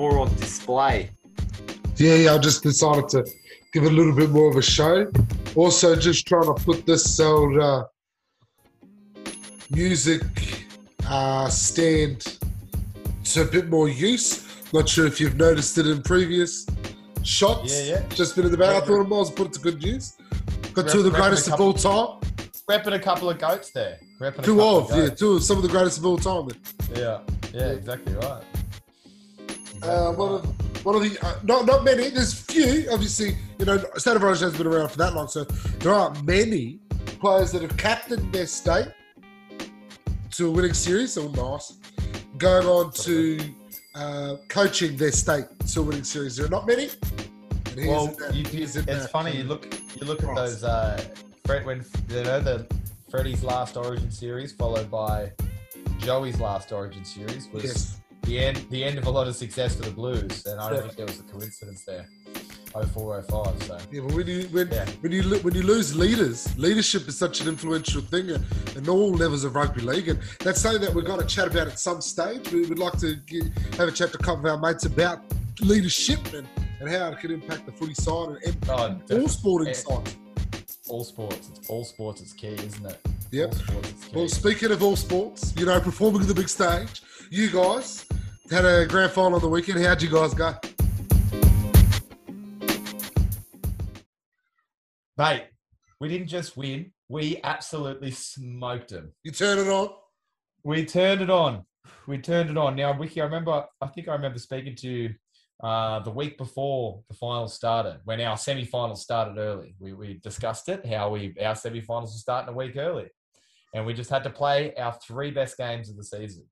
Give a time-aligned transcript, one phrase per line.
[0.00, 1.10] more on display.
[1.96, 3.22] Yeah, yeah, I just decided to
[3.74, 5.06] give it a little bit more of a show.
[5.54, 7.84] Also, just trying to put this old uh,
[9.70, 10.22] music
[11.06, 12.38] uh, stand
[13.24, 14.46] to a bit more use.
[14.72, 16.66] Not sure if you've noticed it in previous
[17.22, 17.70] shots.
[17.70, 18.08] Yeah, yeah.
[18.08, 18.82] Just been in the back.
[18.82, 20.16] I thought I might as well put it to good use.
[20.72, 22.20] Got two of the greatest of all time.
[22.70, 23.98] Repping a couple of goats there.
[24.18, 26.48] Repping Two couple of, yeah, two of some of the greatest of all time.
[26.94, 27.20] Yeah,
[27.52, 28.42] yeah, exactly right.
[29.82, 32.10] Uh, one of one of the uh, not not many.
[32.10, 33.36] There's few, obviously.
[33.58, 36.78] You know, State of Origin has been around for that long, so there aren't many
[37.20, 38.88] players that have captained their state
[40.32, 41.12] to a winning series.
[41.12, 41.74] So nice,
[42.38, 43.38] going on to
[43.94, 46.36] uh, coaching their state to a winning series.
[46.36, 46.90] There are not many.
[47.76, 49.36] Well, that- you, you, it's that funny.
[49.38, 49.66] You look,
[50.00, 50.64] you look at those.
[50.64, 51.02] Uh,
[51.46, 52.66] Fred, when you know the
[53.10, 55.32] Freddie's last Origin series, followed by
[55.98, 57.99] Joey's last Origin series, was Yes.
[58.22, 58.64] The end.
[58.70, 60.82] The end of a lot of success for the Blues, and I don't Yeah.
[60.82, 62.06] think there was a coincidence there.
[62.72, 64.88] 04, 05, So Yeah, but when you when, Yeah.
[65.00, 68.44] when you when you lose leaders, leadership is such an influential thing in,
[68.76, 71.66] in all levels of rugby league, and that's something that we're going to chat about
[71.66, 72.50] at some stage.
[72.52, 73.44] We would like to get,
[73.76, 75.20] have a chat to a couple of our mates about
[75.60, 76.46] leadership and,
[76.80, 79.74] and how it can impact the footy side and, and oh, all sporting Yeah.
[79.74, 80.16] sides.
[80.88, 81.50] all sports.
[81.56, 82.20] It's all sports.
[82.20, 82.98] It's key, isn't it?
[83.32, 83.52] Yep.
[83.52, 83.90] All sports.
[83.90, 84.16] It's key.
[84.16, 88.04] Well, speaking of all sports, you know, performing on the big stage, you guys
[88.50, 89.84] had a grand final on the weekend.
[89.84, 90.54] How'd you guys go?
[95.16, 95.44] Mate,
[96.00, 96.92] we didn't just win.
[97.08, 99.12] We absolutely smoked them.
[99.22, 99.90] You turn it on.
[100.64, 101.64] We turned it on.
[102.08, 102.74] We turned it on.
[102.74, 105.14] Now, Wiki, I remember, I think I remember speaking to you
[105.62, 109.74] uh, the week before the finals started, when our semi-finals started early.
[109.78, 113.08] We, we discussed it, how we our semi-finals were starting a week early.
[113.72, 116.44] And we just had to play our three best games of the season.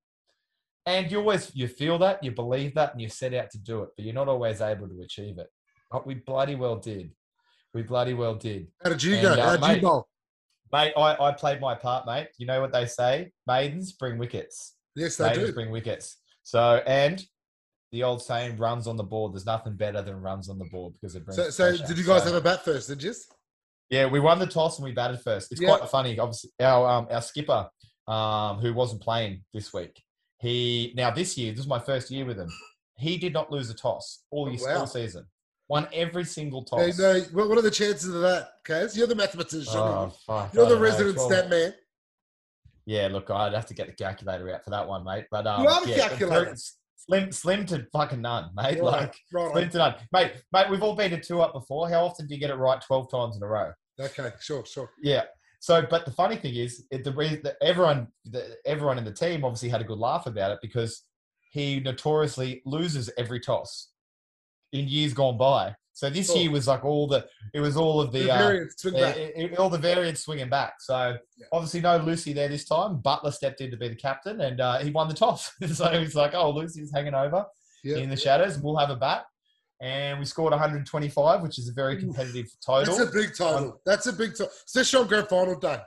[0.86, 3.82] And you always, you feel that, you believe that, and you set out to do
[3.82, 5.48] it, but you're not always able to achieve it.
[5.90, 7.10] But we bloody well did.
[7.74, 8.68] We bloody well did.
[8.82, 9.32] How did you And, go?
[9.32, 10.08] uh, How'd you mate, bowl?
[10.72, 12.28] Mate, I, I played my part, mate.
[12.38, 13.32] You know what they say?
[13.46, 14.76] Maidens bring wickets.
[14.94, 15.54] Yes, they Maidens do.
[15.54, 16.18] bring wickets.
[16.42, 17.22] So, and
[17.92, 19.32] the old saying, runs on the board.
[19.34, 21.36] There's nothing better than runs on the board because it brings.
[21.36, 22.88] So, so did you guys So- have a bat first?
[22.88, 23.12] Did you?
[23.90, 25.50] Yeah, we won the toss and we batted first.
[25.52, 25.76] It's Yeah.
[25.76, 26.18] quite funny.
[26.18, 27.68] Obviously, our um, our skipper,
[28.06, 30.02] um, who wasn't playing this week,
[30.40, 31.52] he now this year.
[31.52, 32.50] This is my first year with him.
[32.96, 34.80] He did not lose a toss all Oh, year, wow.
[34.80, 35.26] all season.
[35.68, 36.98] Won every single Hey, toss.
[36.98, 38.96] no, what are the chances of that, Kaz?
[38.96, 39.66] You're the mathematician.
[39.76, 41.74] Oh, fuck, You're the know, resident stat man.
[42.86, 45.26] Yeah, look, I'd have to get the calculator out for that one, mate.
[45.30, 46.56] But um, You are the yeah, calculator.
[46.98, 48.80] Slim, slim to fucking none, mate.
[48.80, 49.52] Right, Like right.
[49.52, 50.32] slim to none, mate.
[50.52, 51.88] Mate, we've all been to two up before.
[51.88, 53.70] How often do you get it right twelve times in a row?
[54.00, 54.90] Okay, sure, sure.
[55.00, 55.22] Yeah.
[55.60, 59.12] So, but the funny thing is, it, the reason that everyone, the, everyone in the
[59.12, 61.04] team obviously had a good laugh about it because
[61.50, 63.90] he notoriously loses every toss
[64.72, 65.74] in years gone by.
[65.98, 66.36] So this Sure.
[66.36, 69.16] year was like all the, it was all of the, The uh, variance, swing back.
[69.16, 70.74] it- it- all the variants swinging back.
[70.80, 71.46] So Yeah.
[71.50, 72.98] obviously no Lucy there this time.
[73.00, 75.50] Butler stepped in to be the captain and uh, he won the toss.
[75.74, 77.44] so he's like, oh, Lucy's hanging over
[77.82, 77.96] Yeah.
[77.96, 78.58] in the shadows.
[78.60, 79.24] We'll have a bat.
[79.80, 82.00] And we scored 125, which is a very Oof.
[82.02, 82.96] competitive total.
[82.96, 83.80] That's a big total.
[83.84, 85.80] That's a big total, especially on grand final day.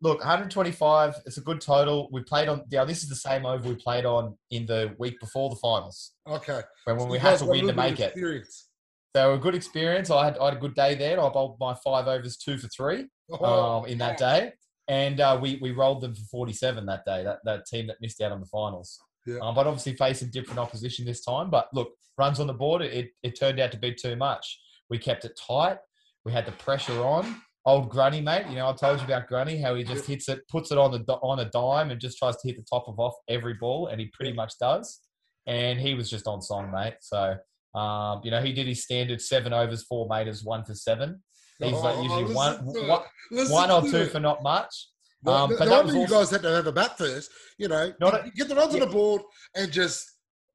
[0.00, 1.14] Look, 125.
[1.26, 2.08] It's a good total.
[2.10, 2.62] We played on.
[2.72, 6.12] Now this is the same over we played on in the week before the finals,
[6.28, 6.60] Okay.
[6.84, 8.12] when, when So we had to win to make it.
[8.12, 8.67] Experience.
[9.16, 10.10] So a good experience.
[10.10, 11.20] I had, I had a good day there.
[11.20, 14.52] I bowled my five overs, two for three Oh, um, in that day,
[14.86, 17.22] and uh, we we rolled them for 47 that day.
[17.24, 18.98] That that team that missed out on the finals.
[19.26, 19.38] Yeah.
[19.42, 21.50] Um, but obviously facing different opposition this time.
[21.50, 22.82] But look, runs on the board.
[22.82, 24.58] It it turned out to be too much.
[24.88, 25.78] We kept it tight.
[26.24, 27.42] We had the pressure on.
[27.66, 28.46] Old Grunny, mate.
[28.48, 30.92] You know, I told you about Grunny, how he just hits it, puts it on
[30.92, 33.88] the on a dime, and just tries to hit the top of off every ball,
[33.88, 35.00] and he pretty much does.
[35.46, 36.96] And he was just on song, mate.
[37.00, 37.36] So,
[37.74, 41.22] um, you know, he did his standard seven overs, four meters, one for seven.
[41.60, 44.12] He's like Oh, usually listen one, one, one or two it.
[44.12, 44.88] for not much.
[45.26, 47.30] Um, no, but no was you also- guys had to have a bat first.
[47.58, 48.86] You know, Not a- get the runs on yeah.
[48.86, 49.22] the board
[49.56, 50.06] and just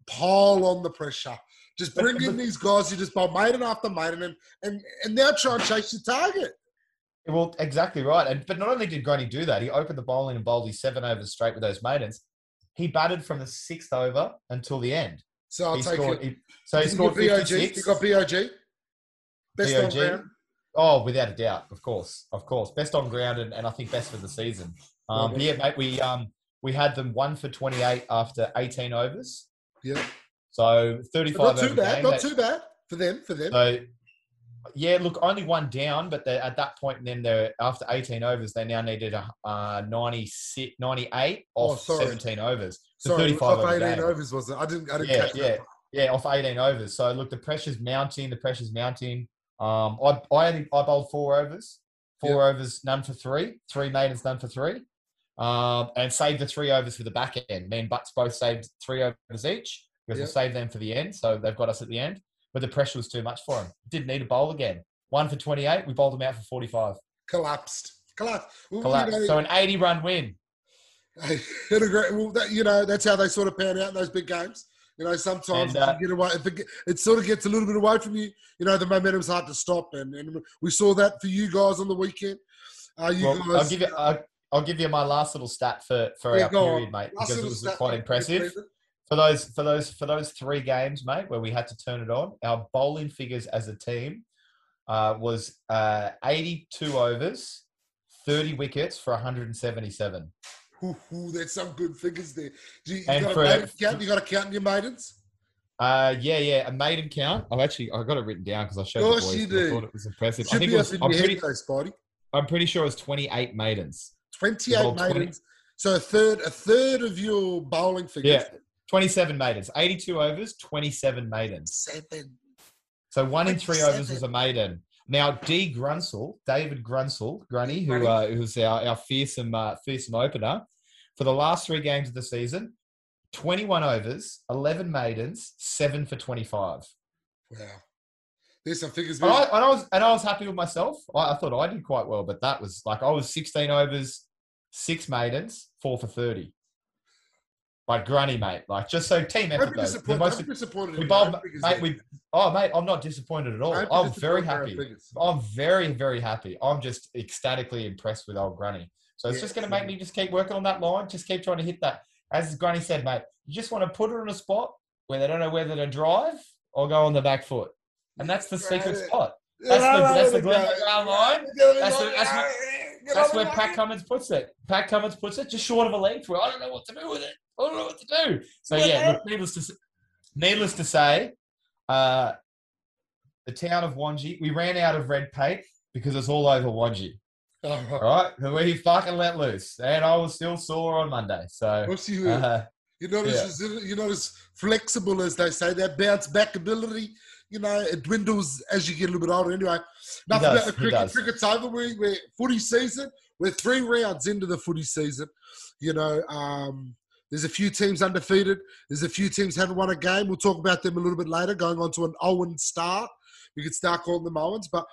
[0.07, 1.37] pile on the pressure.
[1.77, 4.81] Just But- bring in but- these guys who just bowl maiden after maiden and, and,
[5.03, 6.53] and now try and chase your target.
[7.27, 8.27] Well, exactly right.
[8.27, 10.79] And but not only did Grundy do that, he opened the bowling and bowled his
[10.81, 12.21] seven overs straight with those maidens.
[12.75, 15.23] He batted from the sixth over until the end.
[15.53, 16.17] So I'll he take scored.
[16.17, 16.23] it.
[16.23, 16.35] He,
[16.65, 17.49] so he You scored got BOG.
[17.77, 18.49] You got BOG.
[19.55, 20.23] Best on ground.
[20.75, 23.91] Oh, without a doubt, of course, of course, best on ground and, and I think
[23.91, 24.73] best for the season.
[25.07, 26.31] Um, yeah, mate, we um
[26.63, 29.47] we had them one for twenty eight after eighteen overs,
[29.83, 30.03] Yeah.
[30.49, 31.57] so thirty five.
[31.57, 31.95] Not too bad.
[32.01, 32.03] game.
[32.11, 33.21] Not too bad for them.
[33.27, 33.51] For them.
[33.51, 33.77] So,
[34.75, 38.63] yeah, look, only one down, but at that point, then they're after 18 overs, they
[38.65, 42.05] now needed a uh, 96, 98 Oh, off sorry.
[42.05, 42.79] 17 overs.
[42.97, 44.03] So Sorry, 35 off over 18 game.
[44.05, 44.55] overs was it?
[44.57, 44.89] I didn't.
[44.91, 45.43] I didn't Yeah, catch yeah.
[45.49, 45.59] that.
[45.91, 46.95] Yeah, off 18 overs.
[46.95, 48.29] So look, the pressure's mounting.
[48.29, 49.27] The pressure's mounting.
[49.59, 51.79] Um, I I only I bowled four overs,
[52.21, 54.81] four overs, none for three, three maidens, none for three,
[55.37, 57.69] um, and saved the three overs for the back end.
[57.69, 60.25] Me and Butts both saved three overs each because Yep.
[60.25, 61.15] we'll save them for the end.
[61.15, 62.21] So they've got us at the end.
[62.53, 63.67] But the pressure was too much for him.
[63.89, 64.83] Didn't need a bowl again.
[65.09, 65.87] One for 28.
[65.87, 66.95] We bowled them out for 45.
[67.29, 67.93] Collapsed.
[68.15, 68.47] Collapsed.
[68.69, 69.11] Well, you Collapsed.
[69.19, 70.35] know, So an 80 run win.
[71.23, 72.11] It agree.
[72.11, 74.65] Well, that, you know, that's how they sort of pan out in those big games.
[74.97, 77.49] You know, sometimes And, uh, you get away, if it, it sort of gets a
[77.49, 78.29] little bit away from you,
[78.59, 79.89] you know, the momentum's hard to stop.
[79.93, 82.37] And, and we saw that for you guys on the weekend.
[82.99, 83.95] Uh, you Well, guys, I'll give you.
[83.97, 84.19] I'll,
[84.51, 86.69] I'll give you my last little stat for for Yeah, our go on.
[86.75, 88.53] period, mate, last because it was quite impressive.
[89.13, 92.09] For those for those for those three games, mate, where we had to turn it
[92.09, 94.23] on, our bowling figures as a team
[94.87, 97.63] uh, was uh, 82 overs,
[98.25, 100.31] 30 wickets for 177.
[100.83, 102.49] Ooh, ooh, there's some good figures there.
[102.85, 104.01] Do you, you And got for- a maiden count?
[104.01, 105.19] You got to count in your maidens?
[105.79, 107.45] Uh, yeah, yeah, a maiden count.
[107.51, 109.39] I've actually I got it written down because I showed course the boys.
[109.41, 110.45] you 'cause I thought it was impressive.
[110.47, 110.93] I Should think be it was.
[110.93, 111.33] I'm pretty.
[111.33, 111.91] head, though, Spidey.
[112.33, 114.13] I'm pretty sure it was 28 maidens.
[114.39, 115.41] 28 Well, 20 maidens.
[115.77, 118.43] So a third, a third of your bowling figures.
[118.51, 118.57] Yeah,
[118.93, 119.71] 27 maidens.
[119.75, 121.73] 82 overs, 27 maidens.
[121.73, 122.37] Seven.
[123.09, 124.13] So one in three overs 27.
[124.13, 124.83] was a maiden.
[125.07, 130.61] Now D Grunsel, David Grunsel, Grunny, who uh, who's our, our fearsome uh, fearsome opener,
[131.17, 132.73] for the last three games of the season,
[133.31, 136.81] 21 overs, 11 maidens, seven for 25.
[137.49, 137.57] Wow.
[138.63, 139.19] There's some figures.
[139.19, 140.97] And I, and I was and I was happy with myself.
[141.15, 144.23] I, I thought I did quite well, but that was like I was 16 overs,
[144.69, 146.53] six maidens, four for 30.
[147.87, 148.63] Like Grunny, mate.
[148.69, 149.75] Like just so team effort.
[149.75, 149.83] though.
[149.83, 150.95] The most- be disappointed.
[150.95, 151.81] we in bowled, your own figures mate.
[151.81, 151.99] We
[152.31, 153.73] oh mate, I'm not disappointed at all.
[153.73, 154.95] I'm very disappointed in your own happy.
[155.19, 156.57] I'm very, very happy.
[156.61, 158.89] I'm just ecstatically impressed with old Granny.
[159.17, 161.27] So it's Yeah, just going to make me just keep working on that line, just
[161.27, 162.03] keep trying to hit that.
[162.31, 164.73] As Granny said, mate, you just want to put her in a spot
[165.07, 166.35] where they don't know whether to drive
[166.73, 167.71] or go on the back foot.
[168.17, 169.33] And that's the secret spot.
[169.59, 171.45] That's the- that's the Glenn McGrath line.
[171.79, 172.55] That's the- that's
[173.05, 173.75] Get That's where Pat.
[173.75, 174.55] Cummins puts it.
[174.69, 176.95] Pat Cummins puts it just short of a length for I don't know what to
[176.95, 177.33] do with it.
[177.59, 178.41] I don't know what to do.
[178.61, 179.73] So yeah, needless to
[180.35, 181.33] needless to say,
[181.89, 182.33] uh,
[183.45, 185.61] the town of Wanji, we ran out of red paint
[185.93, 187.19] because it's all over Wanji.
[187.65, 191.45] Oh, All right, and we fucking let loose, and I was still sore on Monday.
[191.47, 192.29] So What's you?
[192.29, 192.65] uh,
[192.99, 194.05] You're not, yeah.
[194.05, 195.73] as flexible as they say.
[195.73, 197.11] That bounce back ability,
[197.49, 199.53] you know, it dwindles as you get a little bit older.
[199.53, 199.77] Anyway,
[200.27, 201.13] nothing does, about the he cricket.
[201.13, 201.67] Cricket's over.
[201.69, 203.09] We, we're footy season.
[203.39, 205.29] We're three rounds into the footy season.
[205.79, 206.95] You know, um,
[207.33, 208.59] there's a few teams undefeated.
[208.87, 210.27] There's a few teams haven't won a game.
[210.27, 213.09] We'll talk about them a little bit later, going on to an Owen start.
[213.57, 214.85] We could start calling them Owens, but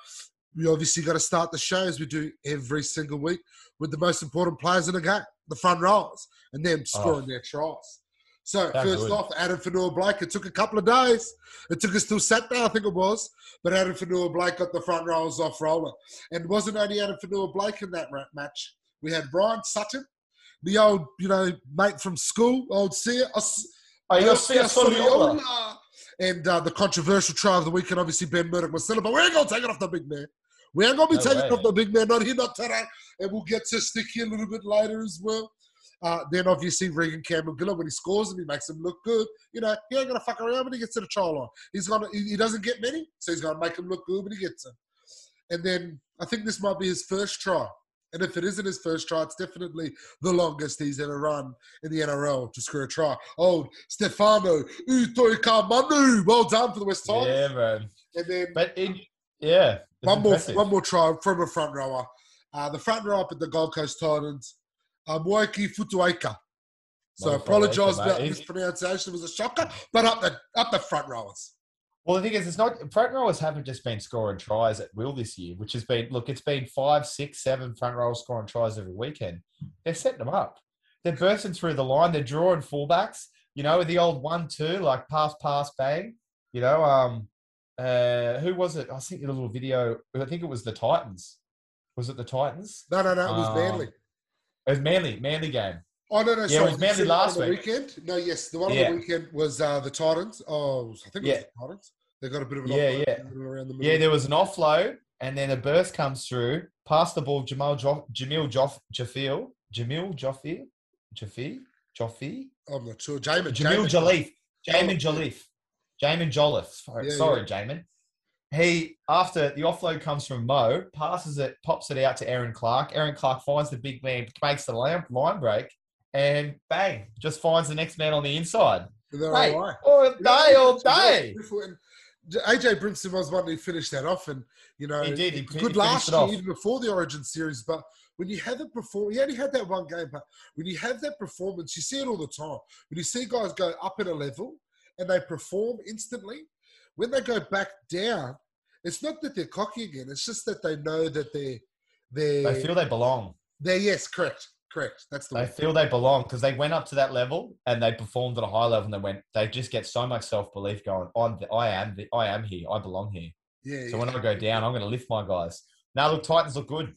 [0.56, 3.40] we obviously got to start the show as we do every single week
[3.78, 6.98] with the most important players in the game, the front rowers, and them ah.
[6.98, 8.00] scoring their tries.
[8.42, 9.12] So They're first good.
[9.12, 10.22] off, Addin Fonua Blake.
[10.22, 11.30] It took a couple of days.
[11.68, 13.28] It took us till Saturday, I think it was.
[13.62, 15.92] But Addin Fonua Blake got the front rowers off rolling.
[16.32, 18.76] And it wasn't only Addin Fonua Blake in that match.
[19.02, 20.06] We had Brian Sutton,
[20.62, 23.28] the old, you know, mate from school, old Sia.
[23.34, 23.66] Os-
[24.12, 25.40] you're Sia Soliola.
[25.40, 25.76] Soliola.
[26.20, 29.32] And uh, the controversial try of the weekend, obviously Ben Murdoch Masila, but we ain't
[29.32, 30.26] gonna take it off the big man.
[30.74, 32.82] We ain't gonna be No taking it off the big man, not here, not today.
[33.18, 35.50] And we'll get to Sticky a little bit later as well.
[36.02, 39.26] Uh, then obviously Reagan Campbell Gillard when he scores him, he makes him look good.
[39.52, 41.48] You know, he ain't gonna fuck around when he gets to the try line.
[41.72, 44.32] He's gonna he, he doesn't get many, so he's gonna make him look good when
[44.32, 44.74] he gets them.
[45.50, 47.66] And then I think this might be his first try.
[48.12, 51.90] And if it isn't his first try, it's definitely the longest he's ever run in
[51.90, 53.14] the NRL to score a try.
[53.38, 56.26] Old Stefano Utoikamanu.
[56.26, 57.26] Well done for the West Tigers.
[57.28, 57.88] Yeah, man.
[58.14, 58.96] And then But it,
[59.38, 62.04] yeah, one more, one more try from a front rower.
[62.52, 64.56] Uh, the front row up at the Gold Coast Titans,
[65.06, 66.36] uh, Moeaki Fotuaika.
[67.14, 69.12] So Motherfucker, apologise about mispronunciation.
[69.12, 71.52] It was a shocker, but up the up the front rowers.
[72.04, 75.12] Well, the thing is, it's not front rowers haven't just been scoring tries at will
[75.12, 78.78] this year, which has been look, it's been five, six, seven front rowers scoring tries
[78.78, 79.40] every weekend.
[79.84, 80.58] They're setting them up.
[81.04, 82.12] They're bursting through the line.
[82.12, 83.26] They're drawing fullbacks.
[83.54, 86.14] You know, the old one-two, like pass, pass, bang.
[86.52, 87.28] You know, um,
[87.78, 88.88] uh, who was it?
[88.92, 89.98] I sent you a little video.
[90.14, 91.38] I think it was the Titans.
[91.96, 92.84] Was it the Titans?
[92.90, 93.86] No, no, no, it was Um, Manly.
[93.86, 95.80] It was Manly, Manly game.
[96.12, 96.70] Oh no, no, yeah, it sorry.
[96.70, 97.48] was Manly last week.
[97.50, 97.94] weekend.
[98.04, 98.86] No, yes, the one Yeah.
[98.86, 100.42] on the weekend was uh, the Titans.
[100.48, 101.34] Oh, I think it Yeah.
[101.36, 101.92] was the Titans.
[102.20, 103.40] They got a bit of an Yeah, offload yeah.
[103.40, 103.92] around the middle.
[103.92, 107.76] Yeah, there was an offload, and then a burst comes through, past the ball, Jamal
[107.76, 110.66] jo- Jamil Joff Jafil, Jamil Joffi,
[111.14, 111.60] Jaffi,
[111.98, 113.18] Joffi, I'm not sure.
[113.18, 113.52] Jamin.
[113.52, 113.86] Jamil.
[113.88, 114.30] Jalif,
[114.68, 115.42] Jamin Jalif,
[116.02, 116.72] Jaimin Jolliffe.
[116.84, 117.84] Sorry, Yeah, sorry Jamin.
[118.52, 122.90] He after the offload comes from Mo, passes it, pops it out to Aaron Clark.
[122.96, 125.72] Aaron Clark finds the big man, makes the line, line break,
[126.14, 128.86] and bang, just finds the next man on the inside.
[129.12, 131.34] Hey, all day, all day.
[132.46, 134.44] AJ Brimson was one who finished that off, and
[134.78, 135.34] you know, He did.
[135.34, 137.62] He, he good finished last year, even before the Origin series.
[137.62, 137.82] But
[138.16, 140.08] when you have the perform, he only had that one game.
[140.12, 140.22] But
[140.54, 142.58] when you have that performance, you see it all the time.
[142.88, 144.56] When you see guys go up at a level
[144.98, 146.40] and they perform instantly,
[146.96, 148.36] when they go back down,
[148.84, 150.06] it's not that they're cocky again.
[150.10, 151.58] It's just that they know that they're
[152.12, 153.34] they're They feel they belong.
[153.58, 155.06] they're yes, correct, correct.
[155.10, 155.50] That's the They word.
[155.54, 158.46] feel they belong because they went up to that level and they performed at a
[158.46, 159.20] high level and they went.
[159.34, 161.08] They just get so much self belief going.
[161.16, 161.38] I'm.
[161.40, 161.94] The, I am.
[161.96, 162.66] The, I am here.
[162.70, 163.30] I belong here.
[163.64, 163.96] Yeah, So yeah.
[163.96, 165.62] when I go down, I'm going to lift my guys.
[165.94, 166.94] Now, look, Titans look good.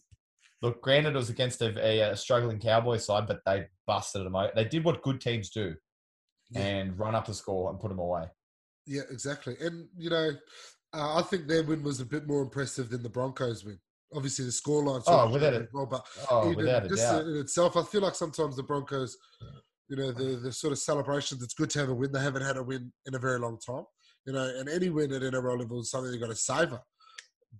[0.62, 4.36] Look, granted, it was against a, a, struggling Cowboy side, but they busted at them
[4.38, 4.56] out.
[4.56, 5.76] They did what good teams do
[6.52, 6.62] Yeah.
[6.62, 8.28] and run up the score and put them away.
[8.86, 9.56] Yeah, exactly.
[9.60, 10.30] And you know,
[10.94, 13.78] uh, I think their win was a bit more impressive than the Broncos win.
[14.16, 15.02] Obviously, the scoreline.
[15.08, 15.70] Oh, without it.
[15.74, 17.26] Well, but Oh, even without a just doubt.
[17.26, 19.18] in itself, I feel like sometimes the Broncos,
[19.90, 21.42] you know, the the sort of celebrations.
[21.44, 22.12] It's good to have a win.
[22.12, 23.84] They haven't had a win in a very long time.
[24.26, 26.80] You know, and any win at NRL level is something you've got to savor.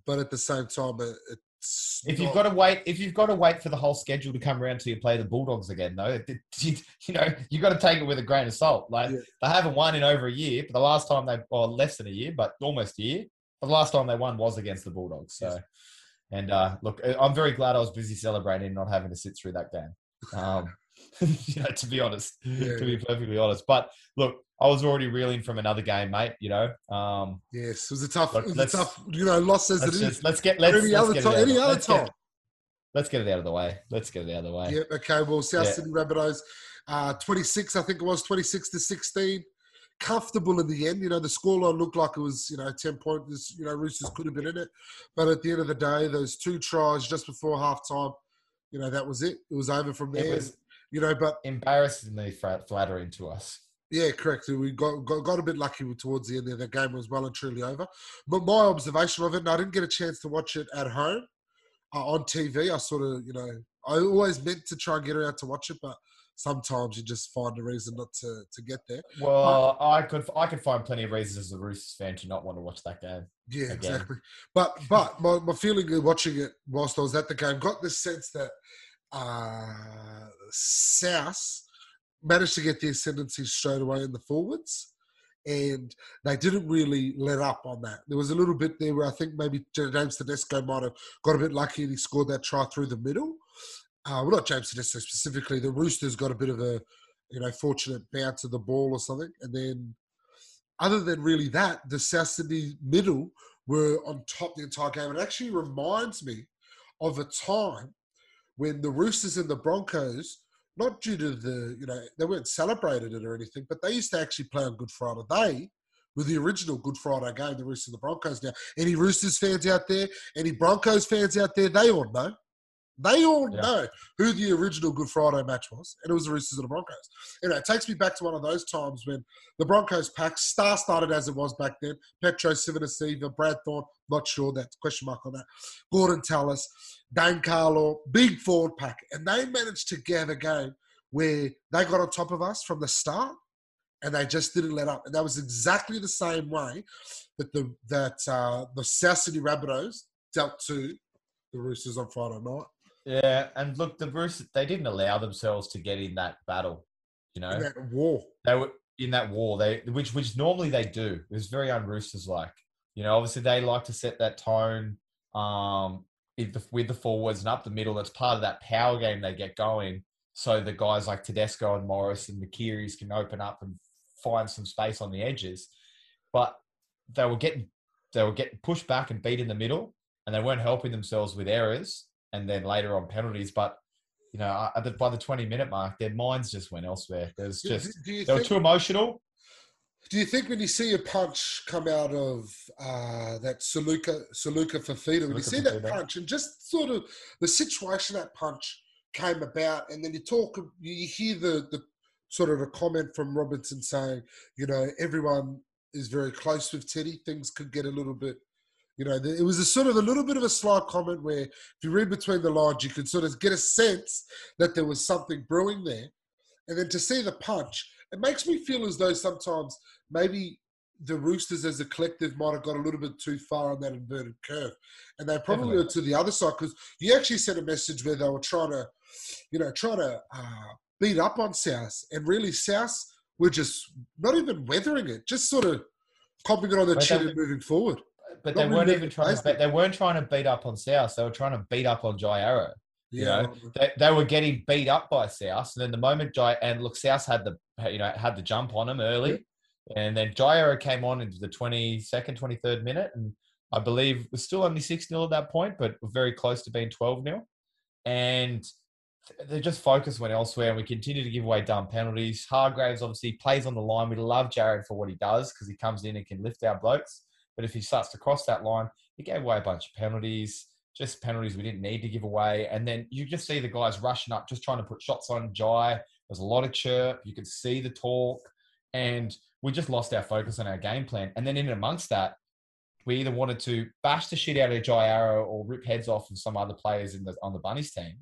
[0.06, 3.26] But at the same time, it, it's If you've got to wait, if you've got
[3.26, 5.94] to wait for the whole schedule to come around till you play the Bulldogs again,
[5.96, 8.90] though, it- you, you know you've got to take it with a grain of salt.
[8.90, 9.18] Like Yeah.
[9.42, 12.06] they haven't won in over a year, but the last time they, well, less than
[12.06, 13.24] a year, but almost a year.
[13.62, 15.34] The last time they won was against the Bulldogs.
[15.36, 15.62] So, Yes.
[16.34, 19.36] And uh, look, I'm very glad I was busy celebrating, and not having to sit
[19.40, 20.38] through that game.
[20.38, 20.72] Um,
[21.46, 23.64] you know, to be honest, Yeah, to be perfectly honest.
[23.66, 26.32] But look, I was already reeling from another game, mate.
[26.40, 29.70] You know, um, yes, it was a tough, Look, was a tough, you know, loss
[29.70, 30.00] as it let's is.
[30.08, 32.08] just let's get let's, any other get it time, out of any the- other time.
[32.94, 33.76] Let's get it out of the way.
[33.90, 34.70] Let's get it out of the way.
[34.70, 35.22] Yeah, okay.
[35.22, 35.72] Well, South Yeah.
[35.72, 36.38] Sydney Rabbitohs,
[36.86, 39.42] uh, 26, I think it was, 26 to 16.
[40.00, 41.00] Comfortable in the end.
[41.02, 43.54] You know, the scoreline looked like it was, you know, 10 points.
[43.58, 44.68] You know, Roosters could have been in it.
[45.16, 48.10] But at the end of the day, those two tries just before half time,
[48.70, 49.38] you know, that was it.
[49.50, 50.34] It was over from It there.
[50.34, 50.56] was
[50.90, 53.60] you know, but embarrassingly flattering to us.
[53.90, 54.44] yeah, correct.
[54.48, 56.56] We got, got got a bit lucky towards the end there.
[56.56, 57.86] The game was well and truly over.
[58.28, 60.88] But my observation of it, and I didn't get a chance to watch it at
[60.88, 61.26] home
[61.94, 62.72] uh, on TV.
[62.72, 63.48] I sort of, you know,
[63.88, 65.96] I always meant to try and get around to watch it, but
[66.36, 69.02] sometimes you just find a reason not to, to get there.
[69.20, 72.44] Well, I could I could find plenty of reasons as a Roosters fan to not
[72.44, 73.26] want to watch that game.
[73.48, 73.76] Yeah, Again.
[73.76, 74.16] exactly.
[74.54, 77.82] But but my, my feeling of watching it whilst I was at the game got
[77.82, 78.50] this sense that
[79.12, 81.62] uh, South
[82.22, 84.92] managed to get the ascendancy straight away in the forwards.
[85.46, 87.98] And they didn't really let up on that.
[88.08, 91.36] There was a little bit there where I think maybe James Tedesco might have got
[91.36, 93.36] a bit lucky and he scored that try through the middle.
[94.06, 95.60] Uh, well, not James Tedesco specifically.
[95.60, 96.80] The Roosters got a bit of a,
[97.30, 99.30] you know, fortunate bounce of the ball or something.
[99.40, 99.94] And then,
[100.78, 103.30] other than really that, the South Sydney middle
[103.66, 105.16] were on top the entire game.
[105.16, 106.44] It actually reminds me
[107.00, 107.94] of a time
[108.56, 110.40] when the Roosters and the Broncos,
[110.76, 114.10] not due to the, you know, they weren't celebrated it or anything, but they used
[114.12, 115.22] to actually play on Good Friday.
[115.30, 115.70] They
[116.14, 118.42] were the original Good Friday game, the Roosters and the Broncos.
[118.42, 122.34] Now, any Roosters fans out there, any Broncos fans out there, they all know.
[122.98, 123.60] They all Yeah.
[123.60, 126.68] know who the original Good Friday match was, and it was the Roosters and the
[126.68, 127.08] Broncos.
[127.42, 129.24] You know, it takes me back to one of those times when
[129.58, 131.98] the Broncos pack star started as it was back then.
[132.22, 135.46] Petero Civoniceva, Brad Thorn, not sure that question mark on that.
[135.92, 136.68] Gorden Tallis,
[137.12, 140.74] Dane Carlaw, big forward pack, and they managed to get a game
[141.10, 143.36] where they got on top of us from the start,
[144.02, 145.02] and they just didn't let up.
[145.06, 146.84] And that was exactly the same way
[147.38, 150.96] that the that uh, the South Sydney Rabbitohs dealt to
[151.52, 152.66] the Roosters on Friday night.
[153.04, 156.86] Yeah, and look, the Roosters they didn't allow themselves to get in that battle.
[157.34, 158.22] You know, In that war.
[158.44, 159.58] they were in that war.
[159.58, 161.20] They which which normally they do.
[161.30, 162.52] It was very un-Roosters like.
[162.94, 164.98] You know, obviously they like to set that tone
[165.34, 166.04] um,
[166.38, 167.94] with the, with the forwards and up the middle.
[167.94, 170.04] That's part of that power game they get going.
[170.32, 173.74] So the guys like Tedesco and Morris and the Kearys can open up and
[174.22, 175.68] find some space on the edges.
[176.32, 176.56] But
[177.12, 177.66] they were getting
[178.12, 179.94] they were getting pushed back and beat in the middle,
[180.26, 183.52] and they weren't helping themselves with errors and then later on penalties.
[183.52, 183.78] But
[184.32, 187.32] you know, at the, by the twenty minute mark, their minds just went elsewhere.
[187.38, 189.22] There's just they were too emotional.
[190.10, 194.84] do you think when you see a punch come out of uh, that Saluka Saluka
[194.84, 197.04] Fafita, when you see that punch and just sort of
[197.40, 201.80] the situation that punch came about, and then you talk, you hear the the
[202.28, 204.20] sort of a comment from Robinson saying,
[204.56, 205.60] you know, everyone
[205.92, 207.20] is very close with Teddy.
[207.24, 208.38] Things could get a little bit.
[208.96, 211.42] You know, it was a sort of a little bit of a slight comment where,
[211.42, 211.50] if
[211.82, 214.24] you read between the lines, you could sort of get a sense
[214.58, 216.06] that there was something brewing there.
[216.68, 219.76] And then to see the punch, it makes me feel as though sometimes
[220.10, 220.60] maybe
[221.04, 223.92] the Roosters as a collective might have got a little bit too far on that
[223.92, 224.72] inverted curve.
[225.18, 228.14] And they probably were to the other side because you actually sent a message where
[228.14, 228.86] they were trying to,
[229.50, 232.00] you know, trying to uh, beat up on South.
[232.12, 232.96] And really, South
[233.38, 235.82] were just not even weathering it, just sort of
[236.46, 238.00] copping it on the But chin and moving forward.
[238.42, 239.42] But they weren't even trying to.
[239.58, 241.14] they weren't trying to beat up on South.
[241.14, 242.72] They were trying to beat up on Jai Arrow.
[243.10, 246.56] You know, they, they were getting beat up by South, and then the moment Jai
[246.60, 247.56] and look, South had the
[247.90, 249.46] you know had the jump on them early,
[249.94, 253.32] and then Jai Arrow came on into the twenty second, twenty third minute, and
[253.72, 256.90] I believe was still only six 0 at that point, but very close to being
[256.90, 257.46] twelve 0
[258.04, 258.64] and
[259.48, 262.46] they just focus went elsewhere, and we continue to give away dumb penalties.
[262.48, 264.10] Hargreaves obviously plays on the line.
[264.10, 266.78] We love Jared for what he does because he comes in and can lift our
[266.78, 267.22] blokes,
[267.56, 270.66] but if he starts to cross that line, he gave away a bunch of penalties
[270.96, 272.68] just penalties we didn't need to give away.
[272.68, 275.52] And then you just see the guys rushing up, just trying to put shots on
[275.52, 276.00] Jai.
[276.28, 277.20] There's a lot of chirp.
[277.24, 278.40] You could see the talk.
[278.92, 281.32] And we just lost our focus on our game plan.
[281.36, 282.34] And then in amongst that,
[283.06, 286.30] we either wanted to bash the shit out of Jai Arrow or rip heads off
[286.30, 288.14] of some other players in the, on the Bunnies team,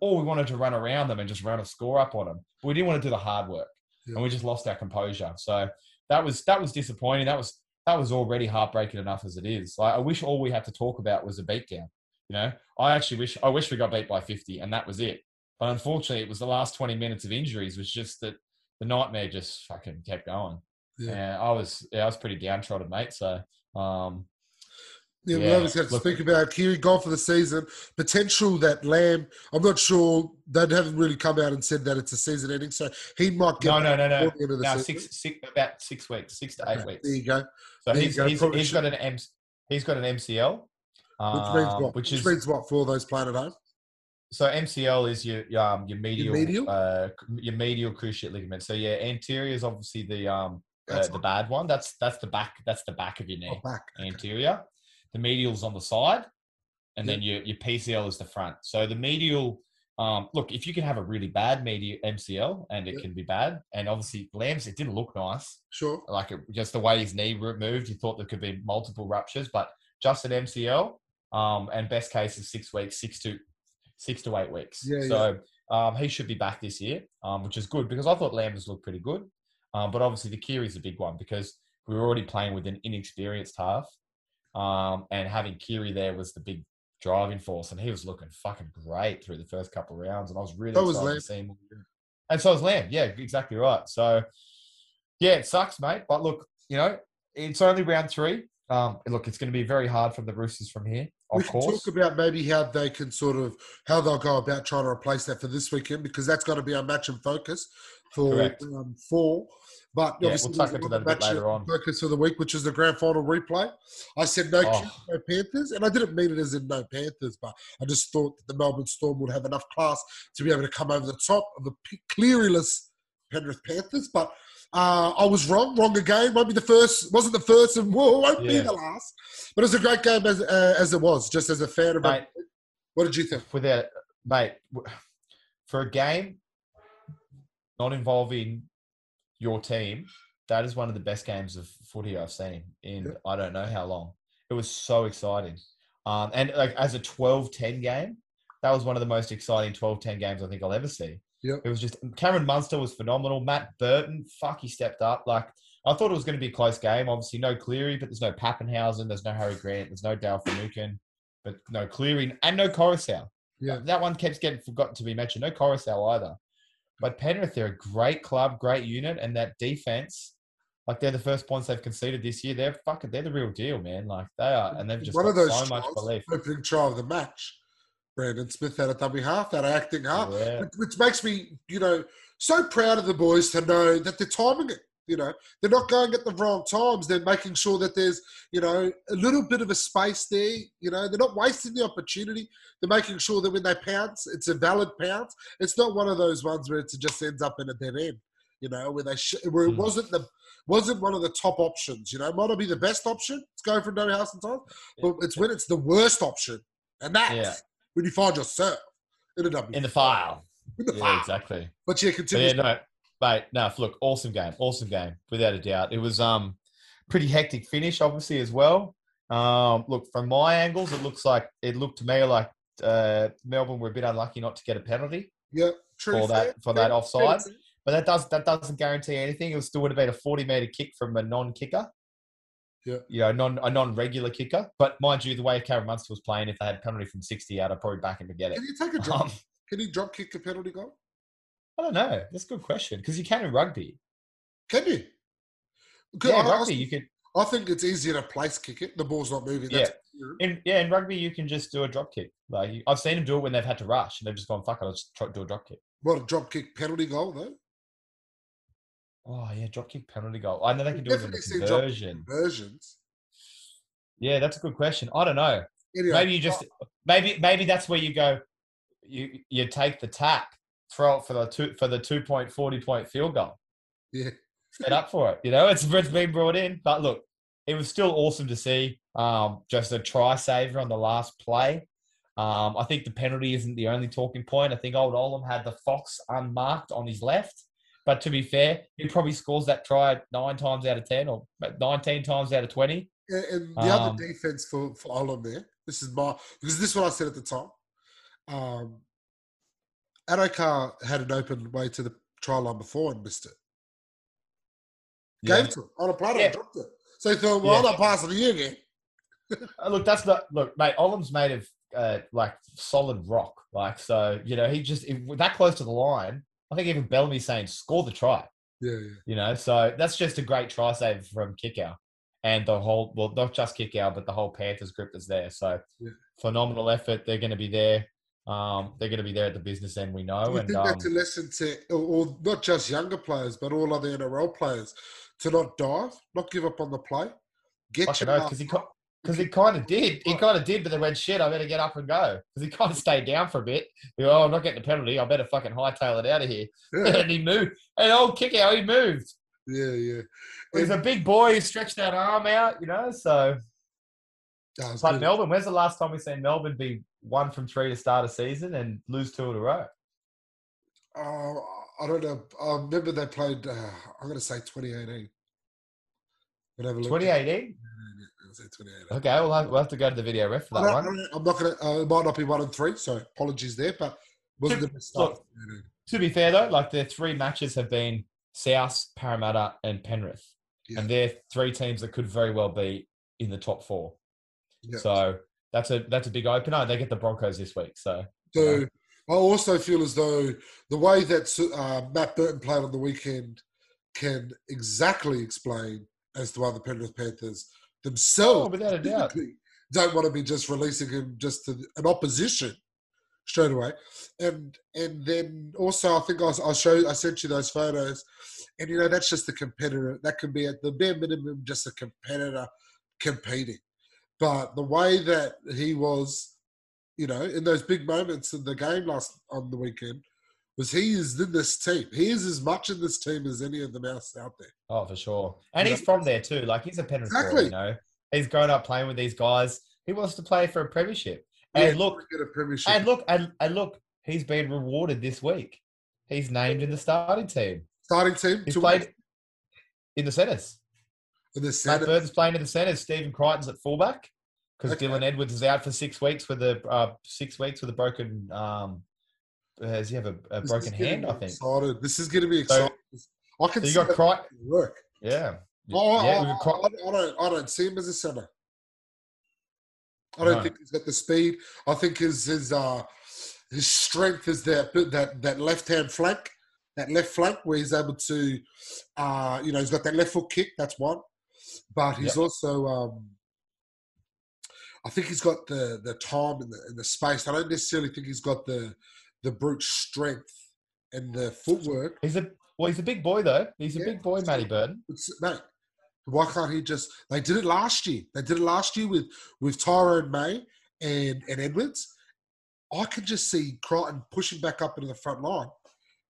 [0.00, 2.40] or we wanted to run around them and just run a score up on them.
[2.62, 3.68] But we didn't want to do the hard work,
[4.06, 4.14] Yeah.
[4.14, 5.32] and we just lost our composure.
[5.36, 5.68] So
[6.08, 7.26] that was that was disappointing.
[7.26, 9.76] That was that was already heartbreaking enough as it is.
[9.78, 11.88] Like, I wish all we had to talk about was a beatdown.
[12.30, 15.00] You know, I actually wish I wish we got beat by 50 and that was
[15.00, 15.20] it.
[15.60, 18.34] But unfortunately, it was the last 20 minutes of injuries was just that
[18.80, 20.58] the nightmare just fucking kept going.
[20.98, 21.12] Yeah.
[21.12, 23.12] And I was yeah, I was pretty downtrodden, mate.
[23.12, 23.40] So
[23.76, 24.24] um
[25.26, 27.66] Yeah, we Yeah, always have to look- speak about Keary gone for the season.
[27.96, 32.12] Potential that Lamb, I'm not sure they haven't really come out and said that it's
[32.12, 32.88] a season ending, so
[33.18, 35.82] he might get no no no no the end of the no six six about
[35.82, 37.00] six weeks, six to eight Okay, weeks.
[37.06, 37.44] There you go.
[37.86, 39.16] So he's go, he's, he's got an M
[39.68, 40.54] he's got an MCL.
[40.54, 41.94] Which means um, what?
[41.94, 43.52] Which Which, is means what for those playing at home?
[44.32, 46.68] So MCL is your your, um, your medial, medial?
[46.68, 48.62] Uh, your medial cruciate ligament.
[48.62, 51.66] So yeah, anterior is obviously the um uh, the bad one.
[51.66, 52.54] That's that's the back.
[52.66, 53.52] That's the back of your knee.
[53.52, 53.84] Oh, back.
[53.98, 54.08] Okay.
[54.08, 54.62] Anterior.
[55.12, 56.24] The medial's on the side,
[56.96, 57.12] and Yeah.
[57.14, 58.56] then your your PCL is the front.
[58.62, 59.60] So the medial.
[59.98, 63.00] Um, look, if you can have a really bad medial MCL, and it Yeah.
[63.00, 66.02] can be bad, and obviously Lamb's, it didn't look nice Sure.
[66.08, 69.48] like it, just the way his knee moved, you thought there could be multiple ruptures,
[69.52, 69.70] but
[70.02, 70.98] just an MCL.
[71.32, 73.38] Um, and best case is six weeks, six to
[73.96, 74.84] six to eight weeks.
[74.84, 75.38] Yeah, so
[75.70, 78.66] um, he should be back this year, um, which is good because I thought Lambers
[78.68, 79.28] looked pretty good.
[79.72, 82.80] Um, but obviously the Keary's a big one because we were already playing with an
[82.84, 83.88] inexperienced half,
[84.54, 86.64] um, and having Keary there was the big
[87.04, 90.38] driving force, and he was looking fucking great through the first couple of rounds, and
[90.38, 91.16] I was really So was excited Lamb.
[91.16, 91.56] to see him.
[92.30, 92.88] And so was Lamb.
[92.90, 93.86] Yeah, exactly right.
[93.88, 94.22] So
[95.20, 96.04] yeah, it sucks, mate.
[96.08, 96.96] But look, you know,
[97.34, 98.44] it's only round three.
[98.70, 101.52] Um, look, it's going to be very hard from the Roosters from here, we can
[101.52, 101.82] course.
[101.82, 105.26] talk about maybe how they can sort of how they'll go about trying to replace
[105.26, 107.68] that for this weekend because that's going to be our match and focus
[108.14, 109.46] for um, four.
[109.94, 111.66] But Yeah, obviously, we'll tuck into that a bit later on.
[111.66, 113.70] Focus for the week, which is the grand final replay.
[114.18, 114.90] I said no, Oh.
[115.08, 118.36] No Panthers, and I didn't mean it as in no Panthers, but I just thought
[118.36, 120.02] that the Melbourne Storm would have enough class
[120.36, 121.72] to be able to come over the top of the
[122.18, 122.88] Clearyless
[123.32, 124.10] Penrith Panthers.
[124.12, 124.32] But
[124.72, 126.34] uh, I was wrong, wrong again.
[126.34, 129.14] Won't be the first, wasn't the first, and won't be the last.
[129.54, 131.96] But it was a great game as uh, as it was, just as a fan
[131.96, 132.44] of Mate, it.
[132.94, 133.44] What did you think?
[133.52, 133.84] without
[134.26, 134.54] mate,
[135.66, 136.38] for a game
[137.78, 138.62] not involving
[139.38, 140.06] your team,
[140.48, 143.12] that is one of the best games of footy I've seen in Yeah.
[143.26, 144.12] I don't know how long.
[144.50, 145.56] It was so exciting.
[146.06, 148.18] Um, and like as a 12-10 game,
[148.62, 151.20] that was one of the most exciting 12-10 games I think I'll ever see.
[151.42, 151.60] Yep.
[151.64, 153.40] It was just Cameron Munster was phenomenal.
[153.40, 155.24] Matt Burton, fuck, he stepped up.
[155.26, 155.46] Like
[155.86, 157.08] I thought it was going to be a close game.
[157.08, 160.98] Obviously, no Cleary, but there's no Papenhuyzen, there's no Harry Grant, there's no Dale Finucane,
[161.44, 163.28] but no Cleary and no Koroisau.
[163.60, 163.80] Yeah.
[163.84, 165.42] That one keeps getting forgotten to be mentioned.
[165.42, 166.34] No Koroisau either.
[167.04, 170.36] But Penrith, they're a great club, great unit, and that defense,
[170.86, 172.54] like they're the first points they've conceded this year.
[172.54, 174.06] They're fucking, they're the real deal, man.
[174.06, 176.22] Like they are, and they've just One of those so much belief.
[176.32, 177.58] opening trial of the match.
[178.16, 180.60] Brandon Smith out of dummy half, out of acting half, Yeah.
[180.60, 182.04] which, which makes me, you know,
[182.38, 184.78] so proud of the boys to know that they're timing it.
[185.06, 187.06] You know, they're not going at the wrong times.
[187.06, 188.20] They're making sure that there's,
[188.52, 190.56] you know, a little bit of a space there.
[190.80, 192.48] You know, they're not wasting the opportunity.
[192.80, 195.34] They're making sure that when they pounce, it's a valid pounce.
[195.60, 198.18] It's not one of those ones where it just ends up in a dead end.
[198.60, 199.76] You know, where they sh- where it Hmm.
[199.76, 200.26] wasn't the
[200.66, 202.10] wasn't one of the top options.
[202.10, 203.44] You know, it might not be the best option.
[203.52, 204.60] It's going for no house and time,
[205.02, 206.60] but it's when it's the worst option,
[207.02, 207.54] and that's Yeah.
[207.92, 208.78] when you find yourself
[209.36, 210.46] in a W In the file.
[210.78, 211.20] in the Yeah, file.
[211.20, 211.70] exactly.
[211.86, 212.46] But yeah, But continue.
[212.46, 212.78] yeah, no,
[213.24, 215.92] mate, no, look, awesome game, awesome game, without a doubt.
[215.92, 216.56] It was um
[217.08, 218.94] pretty hectic finish, obviously as well.
[219.30, 222.50] Um, look from my angles, it looks like it looked to me like
[222.82, 226.20] uh, Melbourne were a bit unlucky not to get a penalty yeah, true.
[226.20, 227.40] for that for that offside,
[227.84, 229.52] but that does that doesn't guarantee anything.
[229.52, 231.88] It still would have been a forty meter kick from a non-kicker.
[232.84, 232.98] Yeah.
[233.08, 234.68] You know, non a non-regular kicker.
[234.78, 237.22] But mind you, the way Karen Munster was playing, if they had a penalty from
[237.22, 238.56] sixty out, I'd probably back him to get it.
[238.56, 239.26] Can you take a drop?
[239.26, 239.30] Um,
[239.70, 240.96] Can you drop kick a penalty goal?
[241.78, 242.22] I don't know.
[242.32, 243.98] That's a good question because you can in rugby.
[244.68, 245.04] Can you?
[246.22, 247.06] Yeah, I, I- rugby you could.
[247.36, 248.96] I think it's easier to place kick it.
[248.96, 249.68] The ball's not moving.
[249.68, 249.90] That's
[250.38, 252.30] In yeah, in rugby you can just do a drop kick.
[252.48, 254.46] Like you- I've seen them do it when they've had to rush and they've just
[254.46, 255.78] gone fuck it, I'll just try, do a drop kick.
[256.02, 257.54] What a drop kick penalty goal though.
[259.26, 260.64] Oh yeah, drop kick penalty goal.
[260.64, 262.24] I know they can do it in the conversion.
[262.24, 262.98] Conversions.
[264.20, 265.08] Yeah, that's a good question.
[265.14, 265.64] I don't know.
[265.96, 266.64] Anyway, Maybe you uh just
[267.06, 268.38] maybe maybe that's where you go.
[269.02, 270.48] You you take the tap,
[270.94, 273.58] throw it for the two for the two point forty point field goal.
[274.12, 274.30] yeah,
[274.70, 275.40] Set up for it.
[275.44, 276.80] You know, it's it's been brought in.
[276.84, 277.22] But look,
[277.66, 279.00] it was still awesome to see.
[279.14, 281.86] Um, just a try saver on the last play.
[282.36, 284.72] Um, I think the penalty isn't the only talking point.
[284.72, 287.62] I think old Olam had the Fox unmarked on his left.
[288.06, 291.46] But to be fair, he probably scores that try nine times out of ten or
[291.80, 293.08] nineteen times out of twenty.
[293.28, 295.64] and, and the Um, other defense for for Olam there.
[295.86, 297.68] This is my because this is what I said at the time.
[298.48, 298.96] Um,
[300.28, 303.52] Addo-Carr had an open way to the try line before and missed it.
[305.42, 305.56] Yeah.
[305.56, 306.44] Gave it to him on a platter Yeah.
[306.46, 306.86] and dropped it.
[307.18, 307.90] So he thought, well, I'm Yeah.
[307.90, 308.76] not passing to you again.
[309.78, 310.94] Uh, Look, that's not look, mate.
[310.96, 314.40] Olam's made of uh, like solid rock, like so.
[314.42, 316.42] You know, he just if, that close to the line.
[316.72, 318.48] I think even Bellamy's saying score the try.
[318.80, 319.10] Yeah, yeah.
[319.26, 321.94] You know, so that's just a great try save from Kikau
[322.42, 325.50] and the whole well, not just Kikau, but the whole Panthers group that's there.
[325.50, 326.10] So Yeah.
[326.40, 327.26] phenomenal effort.
[327.26, 328.06] They're going to be there.
[328.46, 330.12] Um, they're going to be there at the business end.
[330.12, 333.16] We know, Do and think um, that's a lesson to, or, or not just younger
[333.16, 334.94] players, but all other NRL players,
[335.40, 337.28] to not dive, not give up on the play,
[337.92, 338.68] get your because he
[339.24, 340.20] because he kind of did.
[340.26, 341.40] He kind of did, but then went shit.
[341.40, 343.88] I better get up and go because he kind of stayed down for a bit.
[344.18, 345.18] Know, oh, I'm not getting the penalty.
[345.18, 346.66] I better fucking hightail it out of here.
[346.92, 347.72] and he moved.
[347.98, 349.32] And old Kikau, he moved.
[349.66, 350.20] yeah, yeah.
[350.74, 351.54] He's a big boy.
[351.54, 352.82] He stretched that arm out.
[352.82, 353.56] You know, so
[354.76, 355.20] That But good.
[355.20, 358.28] Melbourne, when's the last time we've seen Melbourne be one from three to start a
[358.28, 359.86] season and lose two in a row?
[361.16, 361.54] Uh,
[362.00, 362.42] I don't know.
[362.60, 363.66] I remember they played.
[363.66, 365.28] Uh, I'm going to say 2018.
[366.76, 367.04] But have a look.
[367.04, 367.76] 2018?
[368.48, 369.16] I'll say 2018.
[369.18, 371.06] Okay, we'll have, we'll have to go to the video ref for that one.
[371.32, 371.84] I'm not going to.
[371.84, 373.94] Uh, it might not be one and three, so apologies there.
[373.96, 374.18] But
[374.58, 375.32] wasn't the best start.
[375.34, 380.44] Look, To be fair, though, like their three matches have been South, Parramatta, and Penrith.
[380.88, 381.00] Yeah.
[381.00, 383.08] And they're three teams that could very well be
[383.38, 384.14] in the top four.
[384.88, 384.98] Yeah.
[384.98, 385.38] So
[385.72, 386.86] that's a that's a big opener.
[386.86, 387.92] They get the Broncos this week.
[387.96, 388.86] So So
[389.28, 390.54] I also feel as though
[390.90, 393.62] the way that uh, Matt Burton played on the weekend
[394.14, 399.34] can exactly explain as to why the Penrith Panthers oh, themselves without a doubt.
[399.92, 402.74] don't want to be just releasing him just to an opposition
[403.46, 403.92] straight away.
[404.40, 408.24] And and then also I think I, I showed I sent you those photos,
[408.78, 410.20] and you know that's just the competitor.
[410.22, 412.66] That can be at the bare minimum just a competitor
[413.20, 413.78] competing.
[414.40, 416.56] But the way that he was,
[417.16, 420.22] you know, in those big moments in the game last on the weekend,
[420.76, 422.06] was he is in this team.
[422.12, 424.72] He is as much in this team as any of the else out there.
[424.90, 425.56] Oh, for sure.
[425.72, 425.94] And Yeah.
[425.94, 426.62] he's from there too.
[426.62, 427.94] Like he's a Penrith boy, you know.
[428.32, 429.80] He's grown up playing with these guys.
[430.06, 431.46] He wants to play for a premiership.
[431.74, 432.92] And Yeah, look, a premiership.
[432.92, 435.78] and look, and, and look, he's been rewarded this week.
[436.26, 437.86] He's named in the starting team.
[438.02, 438.62] starting team.
[438.64, 439.14] He's to played
[440.16, 440.78] in the centres.
[441.60, 442.06] The Matt Senate.
[442.06, 443.00] Burton's playing in the centres.
[443.00, 444.28] Stephen Crichton's at fullback
[444.78, 445.06] because Okay.
[445.06, 448.48] Dylan Edwards is out for six weeks with a uh, six weeks with a broken.
[448.52, 449.02] Um,
[449.80, 451.26] does he have a, a broken hand?
[451.26, 451.50] I think.
[451.52, 452.00] Excited.
[452.02, 452.96] This is going to be So- exciting.
[453.60, 454.58] I can So you see got Crichton.
[454.68, 454.96] work.
[455.20, 455.56] Yeah.
[455.92, 456.98] Oh, yeah, I, we've got Crichton.
[457.04, 457.40] I, I don't.
[457.40, 458.48] I don't see him as a center.
[460.38, 460.62] I don't No.
[460.62, 461.56] think he's got the speed.
[461.86, 463.02] I think his his uh
[463.70, 466.50] his strength is that that that left hand flank,
[466.96, 468.58] that left flank where he's able to,
[469.16, 470.70] uh, you know, he's got that left foot kick.
[470.76, 471.18] That's one,
[471.94, 472.36] but he's Yep.
[472.36, 472.86] also.
[472.86, 473.30] um
[475.06, 477.46] I think he's got the the time and the, and the space.
[477.46, 478.94] I don't necessarily think he's got the
[479.42, 480.52] the brute strength
[481.12, 482.18] and the footwork.
[482.22, 482.88] He's a well.
[482.90, 483.66] He's a big boy though.
[483.78, 484.04] He's a Yeah.
[484.06, 485.04] big boy, Matty Burton.
[485.40, 485.60] Mate,
[486.24, 487.10] why can't he just?
[487.28, 488.22] They did it last year.
[488.34, 489.26] They did it last year with
[489.60, 490.66] with Tyrone May
[491.02, 492.08] and and Edwards.
[492.92, 495.68] I can just see Crichton pushing back up into the front line.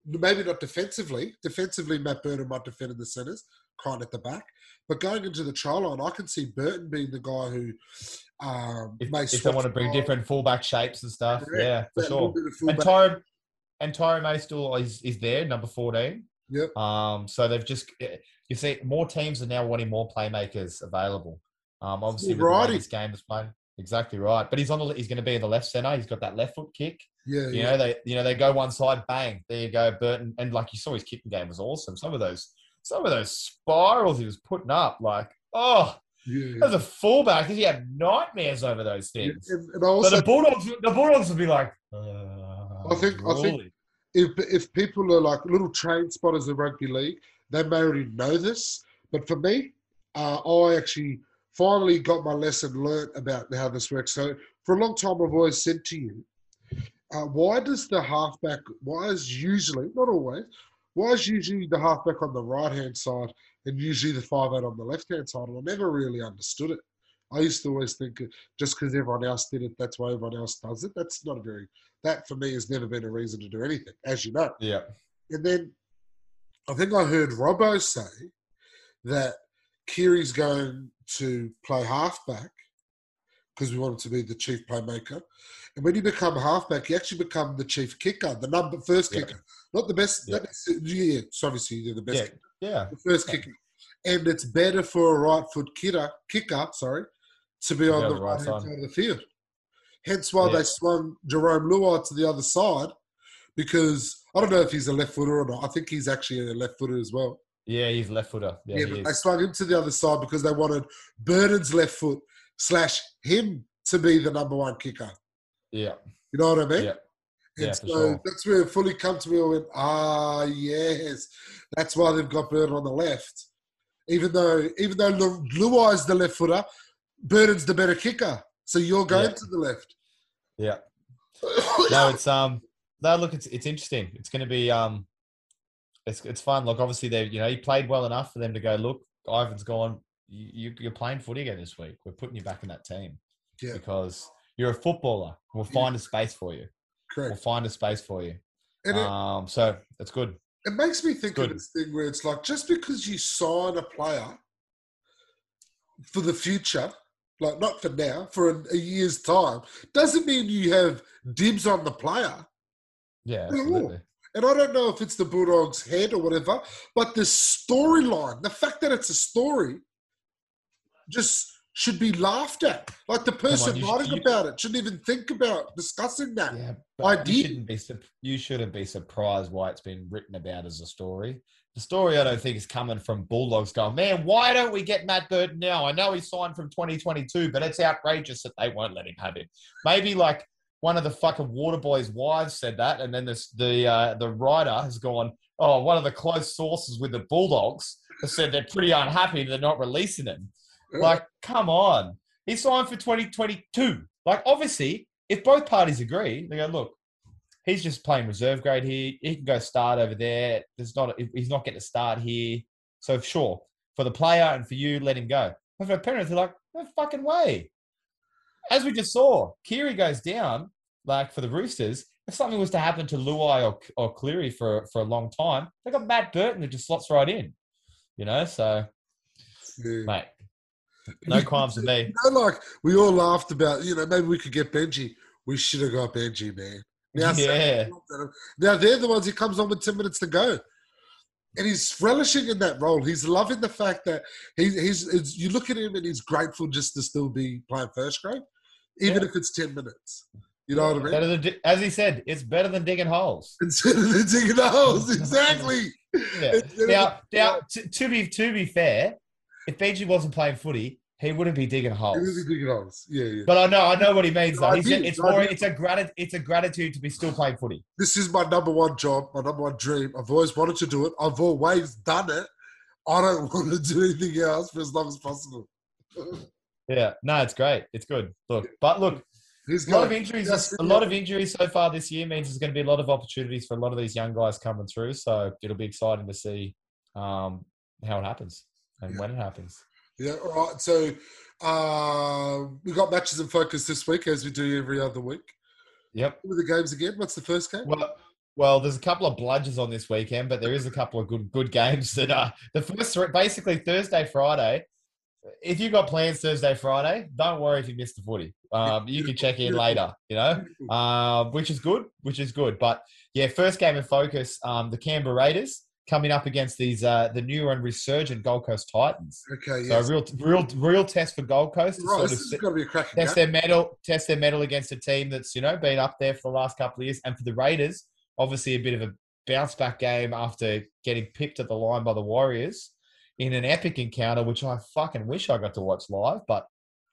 [0.07, 1.37] Maybe not defensively.
[1.43, 3.45] Defensively, Matt Burton might defend in the centres,
[3.79, 4.45] Crichton at the back.
[4.89, 7.73] But going into the try line, I can see Burton being the guy who
[8.47, 11.63] um, If, may if they want to bring different fullback shapes and stuff, Correct.
[11.65, 12.35] yeah, for sure.
[12.69, 12.79] And.
[12.79, 13.23] Tyrone
[13.81, 16.25] and Tyrone May still is, is there, number fourteen.
[16.51, 16.77] Yep.
[16.77, 17.91] Um, so they've just
[18.49, 21.41] you see more teams are now wanting more playmakers available.
[21.81, 22.75] Um, obviously with the way variety.
[22.75, 23.51] this game is playing.
[23.79, 25.97] Exactly right, but he's on the he's going to be in the left center.
[25.97, 27.01] He's got that left foot kick.
[27.27, 27.71] yeah, You yeah.
[27.71, 30.35] know they you know they go one side, bang, there you go, Burton.
[30.39, 31.97] And like you saw, his kicking game was awesome.
[31.97, 32.53] Some of those
[32.85, 37.63] some of those spirals he was putting up, like oh, yeah, as a fullback, he
[37.63, 39.27] had nightmares over those yeah.
[39.29, 39.51] things.
[39.51, 43.43] And, and So also the Bulldogs, the Bulldogs would be like, uh, I think- I
[43.43, 43.73] think-
[44.15, 47.19] if if people are like little train spotters in rugby league,
[47.51, 49.73] they may already know this, but for me,
[50.15, 51.19] uh, I actually
[51.57, 54.13] finally got my lesson learnt about how this works.
[54.13, 56.25] So for a long time, I've always said to you,
[57.15, 60.45] uh, why does the halfback, why is usually, not always,
[60.95, 63.33] why is usually the halfback on the right hand side
[63.67, 65.49] and usually the five eight on the left hand side?
[65.49, 66.79] And I never really understood it.
[67.33, 68.21] I used to always think
[68.59, 70.93] just because everyone else did it, that's why everyone else does it.
[70.95, 71.67] That's not a very,
[72.05, 74.51] that for me has never been a reason to do anything, as you know.
[74.61, 74.83] Yeah.
[75.31, 75.73] And then
[76.69, 78.31] I think I heard Robbo say
[79.05, 79.35] that
[79.87, 82.51] Keary's going to play halfback
[83.55, 85.21] because we want him to be the chief playmaker.
[85.77, 89.21] And when you become halfback, you actually become the chief kicker, the number first Yeah.
[89.23, 90.25] kicker, not the best.
[90.27, 90.39] Yeah.
[90.83, 92.25] Yeah, it's obviously you're the best, Yeah.
[92.25, 92.89] kicker, Yeah.
[92.91, 93.35] the first Yeah.
[93.37, 93.57] kicker.
[94.05, 97.05] And it's better for a right foot kicker, kicker, sorry,
[97.63, 98.73] to be on the the right hand side.
[98.73, 99.21] of the field.
[100.05, 102.91] Hence why they swung Jarome Luai to the other side
[103.57, 105.65] because I don't know if he's a left footer or not.
[105.65, 107.41] I think he's actually a left footer as well.
[107.67, 108.59] Yeah, he's left footer.
[108.67, 110.85] Yeah, Yeah, they swung him to the other side because they wanted
[111.19, 112.19] Burton's left foot
[112.59, 115.11] slash him to be the number one kicker.
[115.73, 115.95] Yeah.
[116.33, 116.85] You know what I mean?
[116.85, 116.95] Yeah.
[117.57, 118.21] And Yeah, so sure.
[118.25, 119.39] that's where it fully come to me.
[119.41, 121.29] I went, ah, yes,
[121.77, 123.47] that's why they've got Burton on the left.
[124.09, 126.65] Even though, even though Lu- Luai's the left footer,
[127.23, 128.43] Burton's the better kicker.
[128.65, 129.35] So you're going Yeah.
[129.35, 129.95] to the left.
[130.59, 130.79] Yeah.
[131.91, 132.63] No, it's um
[133.03, 134.11] no look it's it's interesting.
[134.15, 135.07] It's gonna be um
[136.07, 136.65] it's it's fun.
[136.65, 139.63] Like obviously they you know, he played well enough for them to go, look, Ivan's
[139.65, 140.01] gone,
[140.35, 141.97] you, you- you're playing footy again this week.
[142.05, 143.19] We're putting you back in that team.
[143.63, 143.75] Yeah.
[143.75, 145.37] Because you're a footballer.
[145.55, 145.81] We'll Yeah.
[145.81, 146.67] find a space for you.
[147.13, 147.31] Correct.
[147.35, 148.35] We'll find a space for you.
[148.85, 150.37] And it, Um so it's good.
[150.67, 153.83] it makes me think of this thing where it's like just because you sign a
[153.83, 154.39] player
[156.13, 156.93] for the future,
[157.41, 159.61] like not for now, for a, a year's time,
[159.93, 161.03] doesn't mean you have
[161.35, 162.35] dibs on the player.
[163.25, 164.01] Yeah, absolutely.
[164.35, 166.61] And I don't know if it's the Bulldogs' head or whatever,
[166.95, 169.79] but the storyline, the fact that it's a story,
[171.11, 172.91] just should be laughed at.
[173.09, 176.55] Like the person you should- writing you- about it shouldn't even think about discussing that.
[176.55, 177.79] Yeah, I you be
[178.23, 181.41] you shouldn't be surprised why it's been written about as a story.
[181.75, 185.07] The story I don't think is coming from Bulldogs going, man, why don't we get
[185.07, 185.85] Matt Burton now?
[185.85, 189.37] I know he signed from 2022, but it's outrageous that they won't let him have
[189.37, 189.49] it.
[189.85, 190.47] Maybe like
[190.83, 194.31] one of the fucking water boys' wives said that, and then this the uh, the
[194.31, 198.67] writer has gone, oh, one of the close sources with the Bulldogs has said they're
[198.71, 200.53] pretty unhappy they're not releasing him.
[201.01, 202.19] Like, come on.
[202.47, 204.03] He signed for 2022.
[204.27, 206.93] Like, obviously, if both parties agree, they go, look,
[207.65, 209.13] he's just playing reserve grade here.
[209.21, 210.63] He can go start over there.
[210.77, 212.61] There's not he's not getting a start here.
[213.01, 213.61] So sure,
[213.97, 215.55] for the player and for you, let him go.
[215.79, 217.71] But for parents, they're like, no fucking way.
[218.71, 220.71] As we just saw, Keary goes down,
[221.05, 222.07] like for the Roosters.
[222.27, 225.69] If something was to happen to Luai or, or Cleary for, for a long time,
[225.85, 227.53] they got Matt Burton that just slots right in.
[228.17, 228.87] You know, so
[229.85, 230.05] Yeah.
[230.07, 230.25] mate,
[231.27, 232.13] no qualms with me.
[232.25, 235.15] You know, like we all laughed about, you know, maybe we could get Benji.
[235.47, 236.83] We should have got Benji, man.
[237.15, 237.87] Now, Yeah.
[238.59, 240.59] now they're the ones he comes on with 10 minutes to go.
[241.57, 243.05] And he's relishing in that role.
[243.05, 244.23] He's loving the fact that
[244.57, 247.91] he's, he's, it's, you look at him and he's grateful just to still be playing
[247.95, 248.43] first grade,
[249.01, 249.29] even Yeah.
[249.29, 250.27] if it's 10 minutes.
[250.67, 251.41] You know what I mean?
[251.43, 253.55] Than, as he said, it's better than digging holes.
[253.63, 255.11] Instead of digging holes.
[255.17, 255.93] Exactly.
[256.41, 256.61] Yeah.
[256.79, 259.17] Now, now to, to be to be fair,
[259.67, 262.19] if Benji wasn't playing footy, he wouldn't be digging holes.
[262.19, 263.07] is the digging holes.
[263.09, 263.43] Yeah, yeah.
[263.47, 264.59] But I know, I know what he means.
[264.59, 264.73] Though.
[264.73, 267.85] He did, it's more, it's a gratitude, it's a gratitude to be still playing footy.
[267.99, 270.13] this is my number one job, my number one dream.
[270.19, 271.13] I've always wanted to do it.
[271.21, 272.47] I've always done it.
[273.09, 275.69] I don't want to do anything else for as long as possible.
[276.87, 277.85] Yeah, no, it's great.
[277.95, 278.35] It's good.
[278.51, 279.25] Look, but look,
[279.67, 280.49] He's a lot of injuries.
[280.51, 282.91] Yes, A lot of injuries so far this year means there's going to be a
[282.91, 285.15] lot of opportunities for a lot of these young guys coming through.
[285.15, 286.75] So it'll be exciting to see
[287.17, 287.65] um,
[288.07, 288.67] how it happens
[289.05, 289.21] and Yeah.
[289.21, 289.83] when it happens.
[290.19, 290.81] Yeah, all right.
[290.81, 291.13] So
[291.61, 295.43] uh, we got matches in focus this week, as we do every other week.
[296.15, 296.41] Yep.
[296.43, 297.15] What the games again?
[297.17, 297.87] What's the first game?
[297.87, 298.15] Well,
[298.57, 301.27] well, there's a couple of bludgers on this weekend, but there is a couple of
[301.27, 304.85] good good games that are the first three, basically Thursday, Friday.
[305.63, 308.55] If you got plans Thursday, Friday, don't worry if you missed the footy.
[308.73, 312.79] Um, you can check in later, you know, uh, which is good, which is good.
[312.79, 313.03] But
[313.35, 317.41] yeah, first game in focus, um, the Canberra Raiders coming up against these uh, the
[317.43, 319.43] new and resurgent Gold Coast Titans.
[319.53, 321.99] Okay, So a real, real, real test for Gold Coast.
[322.01, 323.25] to right, sort this of is sit- going to be a cracking game.
[323.25, 326.35] test their medal, test their medal against a team that's you know been up there
[326.35, 327.21] for the last couple of years.
[327.25, 328.05] And for the Raiders,
[328.39, 329.13] obviously a bit of a
[329.47, 332.91] bounce back game after getting pipped at the line by the Warriors
[333.39, 336.41] in an epic encounter, which I fucking wish I got to watch live.
[336.47, 336.67] But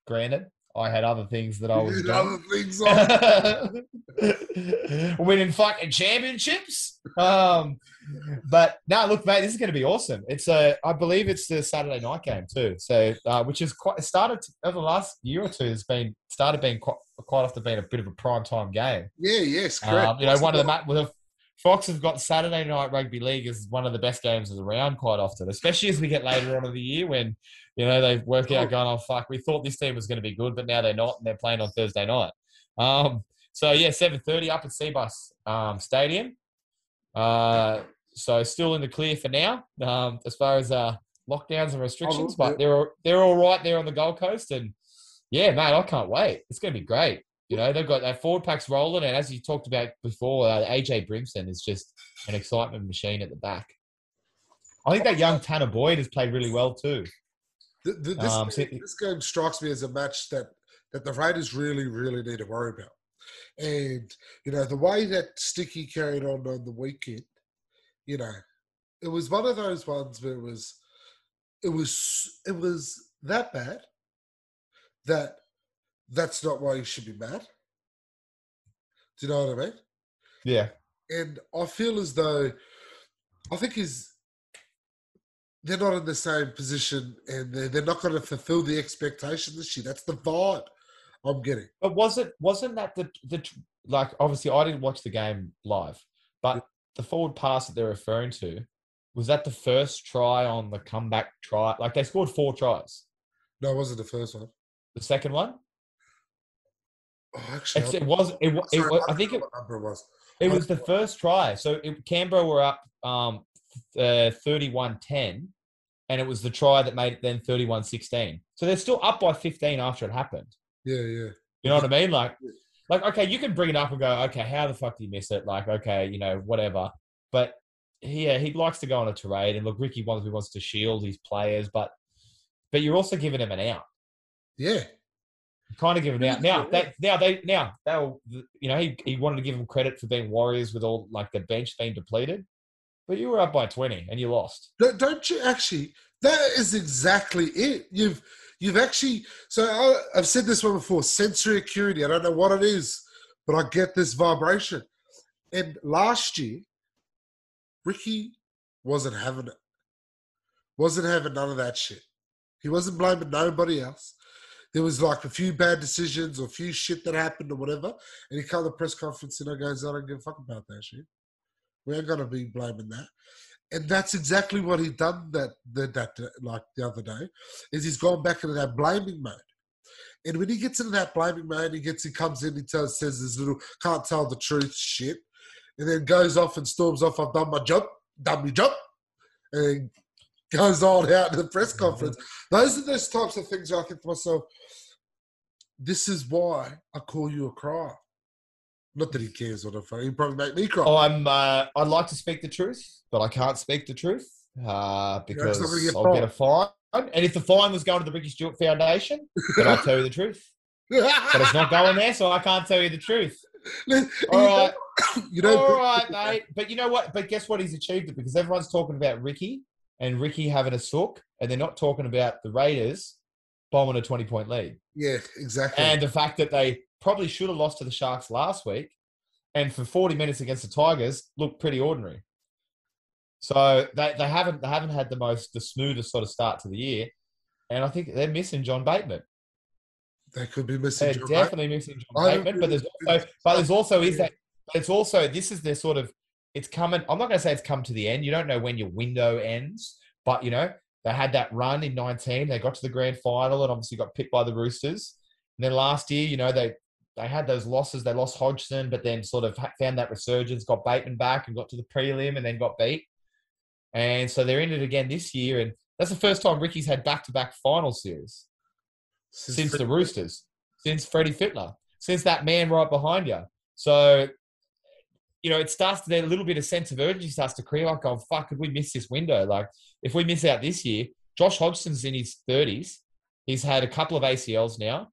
[0.07, 2.15] granted, I had other things that I was doing.
[2.15, 2.81] other things
[5.17, 5.25] on.
[5.25, 6.99] winning fucking championships.
[7.17, 7.77] Um,
[8.49, 10.23] but no, look, mate, this is going to be awesome.
[10.27, 12.75] It's a, I believe it's the Saturday night game too.
[12.77, 15.65] So, uh, which is quite it started over the last year or two.
[15.65, 19.07] Has been started being quite quite often being a bit of a prime time game.
[19.17, 20.07] Yeah, yes, correct.
[20.07, 21.11] Um, you know, one of the the
[21.61, 24.63] Fox have got Saturday night rugby league is one of the best games of the
[24.63, 27.35] round quite often, especially as we get later on in the year when
[27.75, 30.23] you know they work out going, oh fuck, we thought this team was going to
[30.23, 32.31] be good, but now they're not, and they're playing on Thursday night.
[32.77, 35.11] Um, so yeah, seven thirty up at Cbus
[35.45, 36.35] um, Stadium.
[37.13, 37.81] Uh,
[38.13, 40.95] so still in the clear for now um, as far as uh,
[41.29, 44.73] lockdowns and restrictions, but they're they're all right there on the Gold Coast, and
[45.29, 46.43] yeah, mate, I can't wait.
[46.49, 47.21] It's going to be great.
[47.51, 50.65] You know, they've got that forward packs rolling, and as you talked about before, uh,
[50.69, 51.91] AJ Brimson is just
[52.29, 53.67] an excitement machine at the back.
[54.85, 57.05] I think that young Tanah Boyd has played really well too.
[57.85, 60.47] Th- th- this, Um, so- this game strikes me as a match that,
[60.93, 62.93] that the Raiders really, really need to worry about.
[63.59, 64.09] And,
[64.45, 67.25] you know, the way that Sticky carried on on the weekend,
[68.05, 68.31] you know,
[69.01, 70.79] it was one of those ones where it was,
[71.63, 73.81] it was, it was that bad
[75.05, 75.35] that
[76.11, 77.41] that's not why you should be mad.
[79.19, 79.73] Do you know what I mean?
[80.43, 80.69] Yeah,
[81.09, 82.51] and I feel as though
[83.51, 84.13] I think he's
[85.63, 89.55] they're not in the same position and they're, they're not going to fulfill the expectation
[89.55, 89.83] this year.
[89.83, 90.63] That's the vibe
[91.23, 91.67] I'm getting.
[91.79, 93.47] but was it wasn't that the the
[93.87, 96.03] like obviously I didn't watch the game live,
[96.41, 98.61] but the forward pass that they're referring to
[99.13, 101.75] was that the first try on the comeback try?
[101.79, 103.05] Like they scored four tries.
[103.61, 104.47] No, it wasn't the first one.
[104.95, 105.55] The second one,
[107.35, 108.33] Oh, actually, It's- it was.
[108.41, 110.03] It, wa- it, sorry, wa- I think it, number it was.
[110.39, 111.53] It was the first try.
[111.55, 113.45] So it, Canberra were up um,
[113.97, 115.47] uh, 31-10,
[116.09, 118.41] and it was the try that made it then 31-16.
[118.55, 120.47] So they're still up by 15 after it happened.
[120.83, 121.29] Yeah, yeah.
[121.63, 122.11] You know what I mean?
[122.11, 122.51] Like, Yeah.
[122.89, 125.11] like okay, you can bring it up and go, okay, how the fuck do you
[125.11, 125.45] miss it?
[125.45, 126.89] Like, okay, you know, whatever.
[127.31, 127.53] But
[128.01, 130.59] yeah, he likes to go on a tirade, and look, Ricky wants he wants to
[130.59, 131.91] shield his players, but
[132.71, 133.83] but you're also giving him an out.
[134.57, 134.81] Yeah.
[135.79, 136.67] Kind of give him out now.
[136.71, 140.07] That now they now they'll you know he, he wanted to give him credit for
[140.07, 142.45] being warriors with all like the bench being depleted,
[143.07, 144.71] but you were up by twenty and you lost.
[144.79, 145.93] Don't, don't you actually?
[146.21, 147.87] That is exactly it.
[147.91, 148.21] You've
[148.59, 149.25] you've actually.
[149.49, 151.03] So I, I've said this one before.
[151.03, 152.05] Sensory acuity.
[152.05, 153.01] I don't know what it is,
[153.47, 154.83] but I get this vibration.
[155.53, 156.59] And last year,
[157.83, 158.33] Ricky
[158.83, 159.57] wasn't having it.
[160.77, 162.01] Wasn't having none of that shit.
[162.59, 164.15] He wasn't blaming nobody else.
[164.73, 167.93] There was like a few bad decisions or a few shit that happened or whatever.
[168.29, 170.65] And he called the press conference and he goes, I don't give a fuck about
[170.67, 171.05] that shit.
[171.85, 173.07] We ain't gonna be blaming that
[173.71, 177.27] and that's exactly what he done that, that that like the other day
[177.71, 179.35] is he's gone back into that blaming mode
[180.25, 182.99] and when he gets into that blaming mode he gets he comes in he tells
[182.99, 185.17] says this little can't tell the truth shit
[185.77, 187.83] and then goes off and storms off i've done my job
[188.21, 188.73] done my job
[189.53, 189.89] and
[190.51, 192.17] goes on out in the press conference
[192.49, 194.43] those are those types of things i think to myself
[195.79, 197.95] this is why i call you a crier
[198.95, 201.87] not that he cares what I he probably make me cry Oh, I'm uh, I'd
[201.87, 204.27] like to speak the truth, but I can't speak the truth
[204.65, 206.67] uh, because get I'll get a fine.
[206.93, 210.03] And if the fine was going to the Ricky Stuart Foundation, then I'll tell you
[210.03, 210.45] the truth.
[210.91, 213.39] But it's not going there, so I can't tell you the truth.
[214.29, 214.73] All right.
[215.31, 216.43] you know, All right, mate.
[216.53, 217.13] But you know what?
[217.13, 217.61] But guess what?
[217.61, 219.61] He's achieved it because everyone's talking about Ricky
[220.01, 223.17] and Ricky having a sook, and they're not talking about the Raiders
[223.71, 224.77] bombing a 20 point lead.
[224.95, 225.81] Yeah, exactly.
[225.81, 228.89] And the fact that they probably should have lost to the Sharks last week
[229.55, 232.23] and for 40 minutes against the Tigers looked pretty ordinary.
[233.39, 236.67] So they, they haven't they haven't had the most the smoothest sort of start to
[236.67, 237.07] the year.
[237.69, 239.21] And I think they're missing John Bateman.
[240.35, 241.07] they could be missing.
[241.07, 244.33] They're John definitely missing John Bateman, but there's also but there's also is that
[244.75, 246.11] it's also this is their sort of
[246.53, 247.01] it's coming.
[247.09, 248.25] I'm not going to say it's come to the end.
[248.25, 250.71] You don't know when your window ends, but you know
[251.03, 252.47] they had that run in 19.
[252.47, 255.15] They got to the grand final and obviously got picked by the Roosters.
[255.57, 256.73] And then last year, you know they
[257.17, 258.03] they had those losses.
[258.03, 261.69] They lost Hodgson, but then sort of found that resurgence, got Bateman back, and got
[261.69, 263.05] to the prelim, and then got beat.
[263.93, 267.03] And so they're in it again this year, and that's the first time Ricky's had
[267.03, 268.45] back-to-back final series
[269.31, 270.45] since the Roosters,
[270.77, 273.41] since Freddie Fittler, since that man right behind you.
[273.75, 274.27] So,
[275.43, 277.63] you know, it starts to then a little bit of sense of urgency starts to
[277.63, 277.85] creep.
[277.85, 279.45] Like, oh fuck, could we miss this window?
[279.45, 279.67] Like,
[280.03, 282.99] if we miss out this year, Josh Hodgson's in his thirties.
[283.45, 285.09] He's had a couple of ACLs now.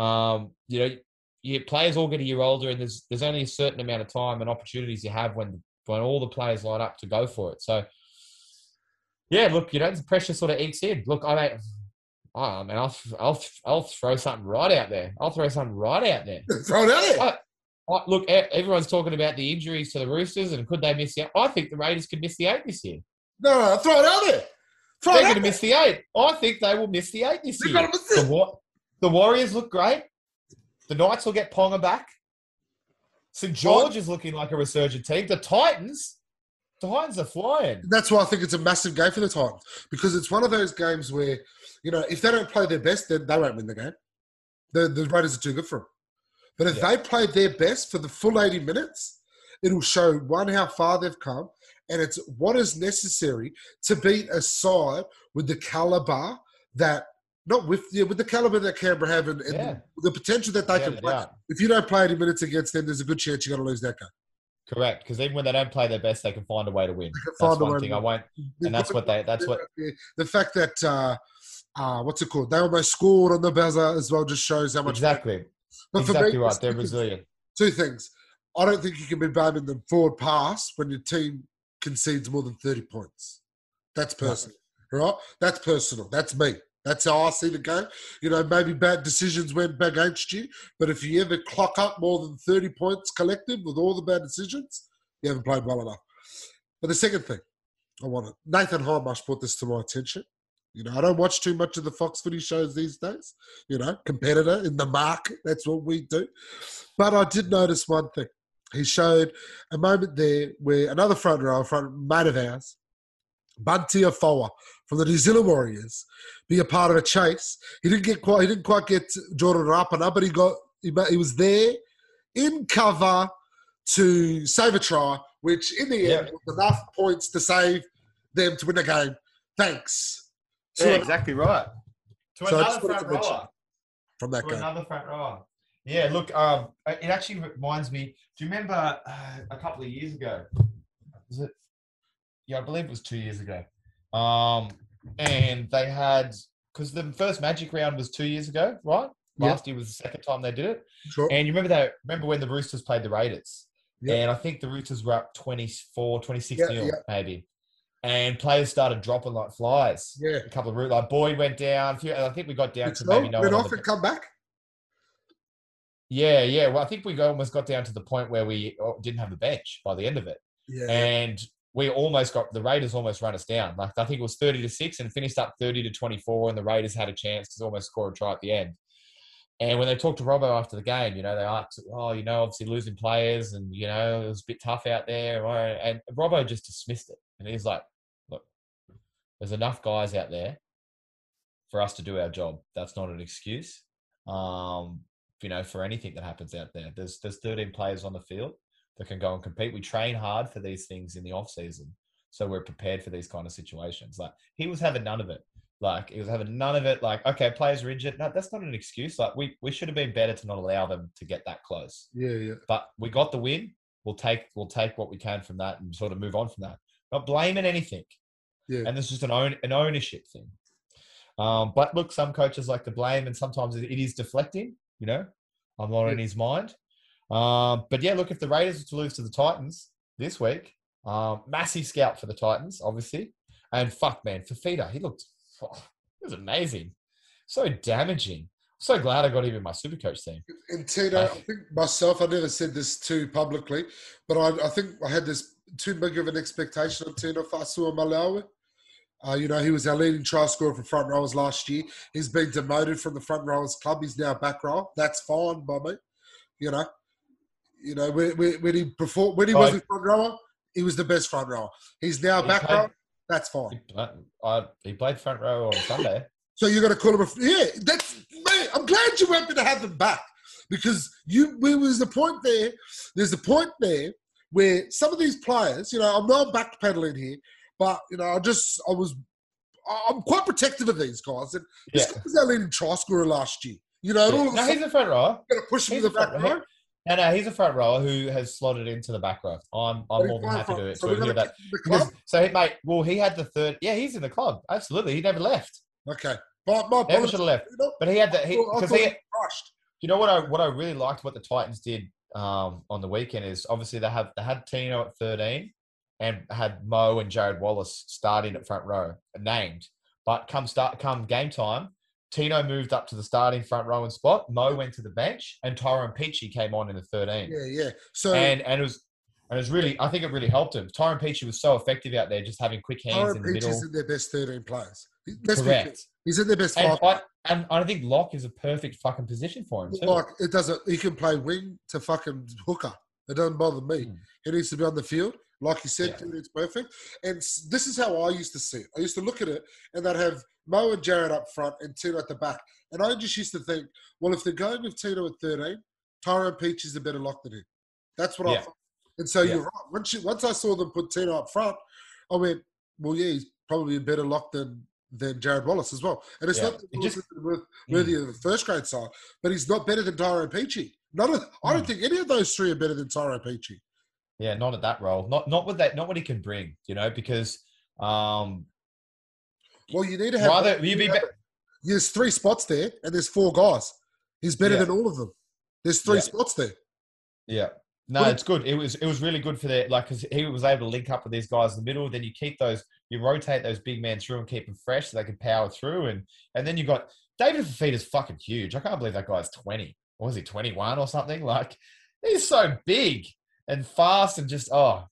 [0.00, 0.96] Um, you know,
[1.42, 4.08] your players all get a year older, and there's there's only a certain amount of
[4.08, 7.52] time and opportunities you have when when all the players line up to go for
[7.52, 7.62] it.
[7.62, 7.84] So,
[9.30, 11.02] yeah, look, you know, the pressure sort of eats in.
[11.06, 11.58] Look, I mean,
[12.34, 15.12] Oh man, I'll I'll I'll throw something right out there.
[15.20, 16.42] I'll throw something right out there.
[16.66, 17.20] Throw it out there.
[17.20, 17.38] I,
[18.06, 21.22] look, everyone's talking about the injuries to the Roosters and could they miss the?
[21.22, 21.30] eight?
[21.34, 22.98] I think the Raiders could miss the eight this year.
[23.40, 24.44] No, no, throw it out there.
[25.02, 26.02] Throw They're going to miss the eight.
[26.16, 27.88] I think they will miss the eight this They're year.
[27.90, 28.26] The.
[28.28, 28.54] Wa-
[29.00, 30.04] the Warriors look great.
[30.88, 32.08] The Knights will get Ponga back.
[33.32, 35.26] St George is looking like a resurgent team.
[35.26, 36.16] The Titans,
[36.80, 37.82] the Titans are flying.
[37.88, 40.50] That's why I think it's a massive game for the Titans because it's one of
[40.50, 41.38] those games where,
[41.84, 43.92] you know, if they don't play their best, then they won't win the game.
[44.72, 45.86] The, the Raiders are too good for them.
[46.58, 46.90] But if Yeah.
[46.96, 49.20] they play their best for the full 80 minutes,
[49.62, 51.48] it'll show one, how far they've come,
[51.88, 53.54] and it's what is necessary
[53.84, 55.04] to beat a side
[55.34, 56.36] with the caliber
[56.74, 57.06] that,
[57.46, 59.72] not with, yeah, with the caliber that Canberra have and, and Yeah.
[59.98, 61.12] the, the potential that they Without can play.
[61.12, 61.32] doubt.
[61.48, 63.70] If you don't play 80 minutes against them, there's a good chance you're going to
[63.70, 64.08] lose that game.
[64.68, 66.92] Correct, because even when they don't play their best, they can find a way to
[66.92, 67.10] win.
[67.40, 68.22] That's one thing I won't.
[68.60, 69.22] And that's what they.
[69.22, 69.60] That's what.
[70.18, 71.16] The fact that uh,
[71.74, 72.50] uh, what's it called?
[72.50, 74.96] They almost scored on the buzzer as well just shows how much.
[74.96, 75.46] Exactly.
[75.92, 76.58] But for exactly me, right.
[76.60, 77.26] They're two- resilient.
[77.56, 78.10] Two things.
[78.56, 81.44] I don't think you can be blaming them forward pass when your team
[81.80, 83.42] concedes more than thirty points.
[83.94, 84.56] That's personal,
[84.92, 85.14] right?
[85.40, 86.08] That's personal.
[86.08, 86.54] That's me.
[86.84, 87.84] That's how I see the game.
[88.22, 90.48] You know, maybe bad decisions went against you,
[90.78, 94.22] but if you ever clock up more than 30 points collective with all the bad
[94.22, 94.88] decisions,
[95.22, 95.98] you haven't played well enough.
[96.80, 97.40] But the second thing,
[98.02, 98.34] I want it.
[98.46, 100.22] Nathan Hindmarsh brought this to my attention.
[100.74, 103.34] You know, I don't watch too much of the Fox footy shows these days.
[103.68, 105.38] You know, competitor in the market.
[105.44, 106.26] That's what we do.
[106.96, 108.26] But I did notice one thing.
[108.72, 109.32] He showed
[109.72, 112.76] a moment there where another front row, front mate of ours,
[113.58, 114.50] Bunty Afoa
[114.86, 116.04] from the New Zealand Warriors,
[116.48, 117.58] be a part of a chase.
[117.82, 118.42] He didn't get quite.
[118.42, 120.54] He didn't quite get Jordan Rapana, but he got.
[120.82, 121.72] He, he was there
[122.34, 123.28] in cover
[123.94, 127.82] to save a try, which in the end was enough points to save
[128.34, 129.16] them to win the game.
[129.56, 130.27] Thanks.
[130.80, 131.66] Yeah, exactly right.
[132.36, 133.48] To So another front rower.
[134.18, 134.58] from that To game.
[134.58, 135.42] another front rower.
[135.84, 138.14] Yeah, look, um, it actually reminds me.
[138.36, 138.74] Do you remember
[139.06, 140.44] uh, a couple of years ago?
[141.28, 141.50] Was it?
[142.46, 143.64] Yeah, I believe it was two years ago.
[144.12, 144.68] Um,
[145.18, 146.34] and they had
[146.72, 149.08] because the first Magic round was two years ago, right?
[149.38, 149.46] Yeah.
[149.50, 150.84] Last year was the second time they did it.
[151.10, 151.28] Sure.
[151.30, 151.92] And you remember that?
[152.06, 153.66] Remember when the Roosters played the Raiders?
[154.00, 154.14] Yeah.
[154.16, 157.46] And I think the Roosters were up 24, 26 Yeah, nil, maybe.
[158.04, 160.16] And players started dropping like flies.
[160.20, 160.36] Yeah.
[160.46, 161.96] A couple of root like Boyd went down.
[161.96, 164.00] a few- I think we got down It's to maybe no went off and come
[164.00, 164.26] back.
[166.10, 166.68] yeah, yeah.
[166.68, 169.30] Well, I think we almost got down to the point where we uh, didn't have
[169.30, 170.38] the bench by the end of it,
[170.68, 170.86] Yeah.
[170.90, 171.38] and
[171.74, 173.74] we almost got the Raiders almost run us down.
[173.76, 176.48] Like I think it was thirty to six, and finished up thirty to twenty four,
[176.48, 178.74] and the Raiders had a chance to almost score a try at the end.
[179.60, 182.22] And when they talked to Robbo after the game, you know, they asked, "Oh, you
[182.22, 186.00] know, obviously losing players, and you know, it was a bit tough out there." And
[186.16, 187.82] Robbo just dismissed it, and he's like,
[188.30, 188.42] "Look,
[189.40, 190.58] there's enough guys out there
[191.70, 192.60] for us to do our job.
[192.74, 193.82] That's not an excuse."
[194.26, 195.00] Um,
[195.42, 196.90] you know, for anything that happens out there.
[196.94, 198.54] There's there's 13 players on the field
[198.98, 199.72] that can go and compete.
[199.72, 201.94] We train hard for these things in the off season,
[202.30, 204.18] so we're prepared for these kind of situations.
[204.18, 205.40] Like he was having none of it.
[205.80, 207.02] Like he was having none of it.
[207.02, 208.18] Like okay, players are injured.
[208.18, 209.18] No, that's not an excuse.
[209.18, 212.08] Like we we should have been better to not allow them to get that close.
[212.12, 212.30] Yeah.
[212.30, 212.54] Yeah.
[212.66, 213.72] But we got the win.
[214.04, 216.62] We'll take we'll take what we can from that and sort of move on from
[216.62, 216.78] that.
[217.12, 218.04] Not blaming anything.
[218.68, 218.82] Yeah.
[218.86, 220.46] And there's just an own an ownership thing.
[221.38, 224.74] Um, but look, some coaches like to blame, and sometimes it it is deflecting.
[225.00, 225.26] You know,
[225.78, 226.12] I'm not Yeah.
[226.12, 226.74] in his mind.
[227.30, 230.74] Um, but yeah, look, if the Raiders were to lose to the Titans this week,
[231.04, 233.32] um, massive scout for the Titans, obviously.
[233.72, 235.24] And fuck, man, Fifita, he looked,
[235.62, 236.92] oh, he was amazing,
[237.46, 238.48] so damaging.
[238.78, 240.42] so glad I got him in my super coach team.
[240.70, 243.84] And Tino, I think myself, I never said this too publicly,
[244.26, 248.44] but I, I think I had this too big of an expectation of Tino Fa'asuamaleaui.
[249.26, 251.82] Uh, you know, he was our leading try scorer for front rowers last year.
[252.12, 253.98] He's been demoted from the front rowers club.
[254.02, 254.90] He's now back row.
[254.96, 255.92] That's fine by me.
[256.60, 256.84] You know,
[257.82, 260.36] you know when, when, when he performed, when he was a front rower,
[260.74, 261.68] he was the best front rower.
[262.00, 262.88] He's now He back played- row.
[263.28, 263.70] That's fine.
[263.72, 264.12] He, pla-
[264.42, 266.24] I, he played front row on Sunday.
[266.54, 267.66] So you're going to call him a yeah?
[267.82, 268.68] That's mate.
[268.74, 270.20] I'm glad you want me to have him back
[270.70, 271.58] because you.
[271.60, 272.72] There was a point there.
[273.14, 274.12] There's a point there
[274.50, 277.36] where some of these players, you know, I'm not backpedaling here,
[277.78, 279.14] but you know, I just I was
[280.10, 281.54] I'm quite protective of these guys.
[281.54, 282.04] And Yeah.
[282.04, 283.76] this guy was our leading try scorer last year.
[284.02, 285.40] You know, and all of a No, sudden he's a front rower.
[285.50, 286.40] going to push him he's to the back row.
[286.56, 286.60] row.
[287.08, 289.58] No, no, he's a front rower who has slotted into the back row.
[289.74, 291.56] I'm, I'm more than happy to, So to we're hear that.
[291.56, 292.00] to the club.
[292.08, 293.78] Because, so, he, mate, well, he had the third.
[293.80, 294.60] Yeah, he's in the club.
[294.70, 295.14] Absolutely.
[295.14, 295.80] He never left.
[296.06, 296.34] Okay,
[296.66, 297.66] my, my Never should have left.
[297.70, 298.42] You know, But he had the.
[298.42, 299.72] I He, thought- I because thought he, he rushed.
[300.02, 302.02] you know what I what I really liked what the Titans did
[302.34, 305.72] um, on the weekend is obviously they have they had Tino at 13
[306.20, 309.86] and had Mo and Jarrod Wallace starting at front row named.
[310.26, 311.90] But come start come game time,
[312.30, 314.50] Tino moved up to the starting front row and spot.
[314.50, 317.50] Mo went to the bench, and Tyrone Peachey came on in the 13.
[317.50, 317.90] Yeah, yeah.
[318.12, 319.04] So And and it was
[319.50, 320.88] and it was really I think it really helped him.
[320.94, 323.54] Tyrone Peachey was so effective out there, just having quick hands Tyrone in the Peach
[323.54, 323.70] middle.
[323.70, 325.06] is in their best 13 players.
[325.44, 325.62] Let's.
[325.62, 326.06] Correct.
[326.24, 326.98] He's in their best And.
[327.02, 330.06] I, and I think lock is a perfect fucking position for him too.
[330.06, 330.80] Like it doesn't.
[330.86, 332.92] He can play wing to fucking hooker.
[333.28, 334.06] It doesn't bother me.
[334.06, 334.16] Mm.
[334.44, 336.16] He needs to be on the field, like you said.
[336.20, 336.26] Yeah.
[336.34, 336.94] It's perfect.
[337.22, 338.86] And this is how I used to see it.
[338.96, 339.62] I used to look at it,
[339.94, 342.60] and they'd have Mo and Jarrod up front and Tino at the back.
[342.92, 343.86] And I just used to think,
[344.20, 345.82] well, if they're going with Tino at thirteen,
[346.24, 347.64] Tyrone Peach is a better lock than him.
[348.16, 348.74] That's what I thought.
[349.18, 349.54] And so Yeah.
[349.54, 349.92] you're right.
[349.92, 351.76] Once you, once I saw them put Tino up front,
[352.30, 352.60] I went,
[352.98, 356.22] well, yeah, he's probably a better lock than than Jarrod Wallace as well.
[356.40, 356.70] And it's Yeah.
[356.70, 359.08] not that just- worth, worthy of the first grade side,
[359.42, 360.92] but he's not better than Tyrone Peachey.
[361.12, 361.86] None of, I don't Mm.
[361.86, 363.80] think any of those three are better than Tyrone Peachey.
[364.38, 365.28] Yeah, not at that role.
[365.28, 367.58] Not not what that not what he can bring, you know, because
[367.98, 368.66] um
[369.92, 370.48] Well, you need to have.
[370.48, 371.28] rather you be, have- be-
[371.82, 373.90] there's three spots there, and there's four guys.
[374.42, 374.80] He's better Yeah.
[374.84, 375.32] than all of them.
[375.84, 376.20] There's three Yeah.
[376.22, 376.74] spots there.
[377.46, 377.70] yeah.
[378.10, 378.66] No, it's good.
[378.66, 379.90] It was it was really good for that.
[379.90, 382.08] Like, cause he was able to link up with these guys in the middle.
[382.08, 385.16] Then you keep those, you rotate those big men through and keep them fresh so
[385.16, 386.06] they can power through.
[386.06, 388.74] And and then you've got David Fifita's fucking huge.
[388.74, 389.96] I can't believe that guy's twenty.
[390.18, 391.42] Or was he twenty one or something?
[391.42, 391.76] Like,
[392.24, 393.26] he's so big
[393.68, 395.04] and fast and just oh,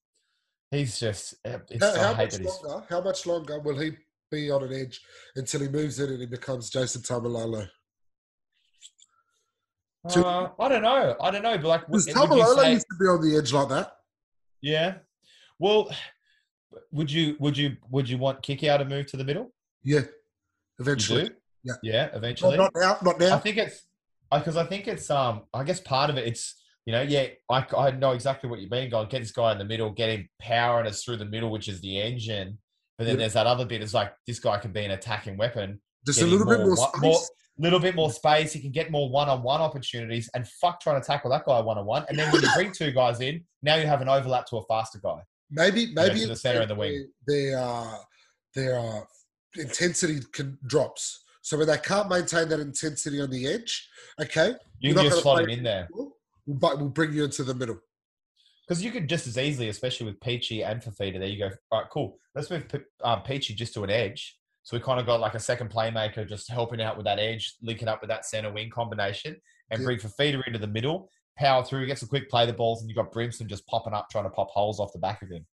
[0.70, 1.34] he's just.
[1.44, 2.86] It's, How, how much longer?
[2.88, 3.92] How much longer will he
[4.30, 5.00] be on an edge
[5.36, 7.68] until he moves in and he becomes Jason Taumalolo?
[10.04, 11.16] Uh, I don't know.
[11.20, 11.58] I don't know.
[11.58, 13.92] But like, Taumalolo say- used to be on the edge like that.
[14.60, 14.94] Yeah.
[15.58, 15.90] Well,
[16.92, 19.52] would you would you would you want kick out to move to the middle?
[19.82, 20.00] Yeah,
[20.78, 21.30] eventually.
[21.64, 21.74] Yeah.
[21.82, 22.56] Yeah, eventually.
[22.56, 22.98] not now.
[23.02, 23.34] Not now.
[23.36, 23.82] I think it's
[24.32, 26.54] because I think it's um I guess part of it it's
[26.84, 28.90] you know yeah I, I know exactly what you mean.
[28.90, 31.68] Go get this guy in the middle, get him powering us through the middle, which
[31.68, 32.58] is the engine.
[32.98, 33.20] But then Yeah.
[33.20, 33.82] there's that other bit.
[33.82, 35.80] It's like this guy can be an attacking weapon.
[36.06, 37.02] Just a little bit more more space.
[37.02, 37.20] more-
[37.58, 38.52] Little bit more space.
[38.52, 42.04] He can get more one-on-one opportunities, and fuck trying to tackle that guy one-on-one.
[42.10, 44.62] And then when you bring two guys in, now you have an overlap to a
[44.66, 45.22] faster guy.
[45.50, 47.08] Maybe, maybe to the center and the wing.
[47.26, 47.96] Their uh,
[48.54, 49.00] their uh,
[49.56, 51.22] intensity can drops.
[51.42, 53.88] So when they can't maintain that intensity on the edge,
[54.20, 55.88] okay, You can just slot him in there.
[56.48, 57.78] but we'll bring you into the middle.
[58.66, 61.50] Because you could just as easily, especially with Peachey and Fifita, there you go.
[61.70, 62.18] All right, cool.
[62.34, 62.64] Let's move
[63.04, 64.36] um, Peachey just to an edge.
[64.64, 67.54] So we kind of got like a second playmaker just helping out with that edge,
[67.62, 69.36] linking up with that center wing combination,
[69.70, 69.84] and Yeah.
[69.86, 72.88] bring Fifita into the middle, power through, He gets a quick play the balls, and
[72.90, 75.46] you've got Brimson just popping up, trying to pop holes off the back of him.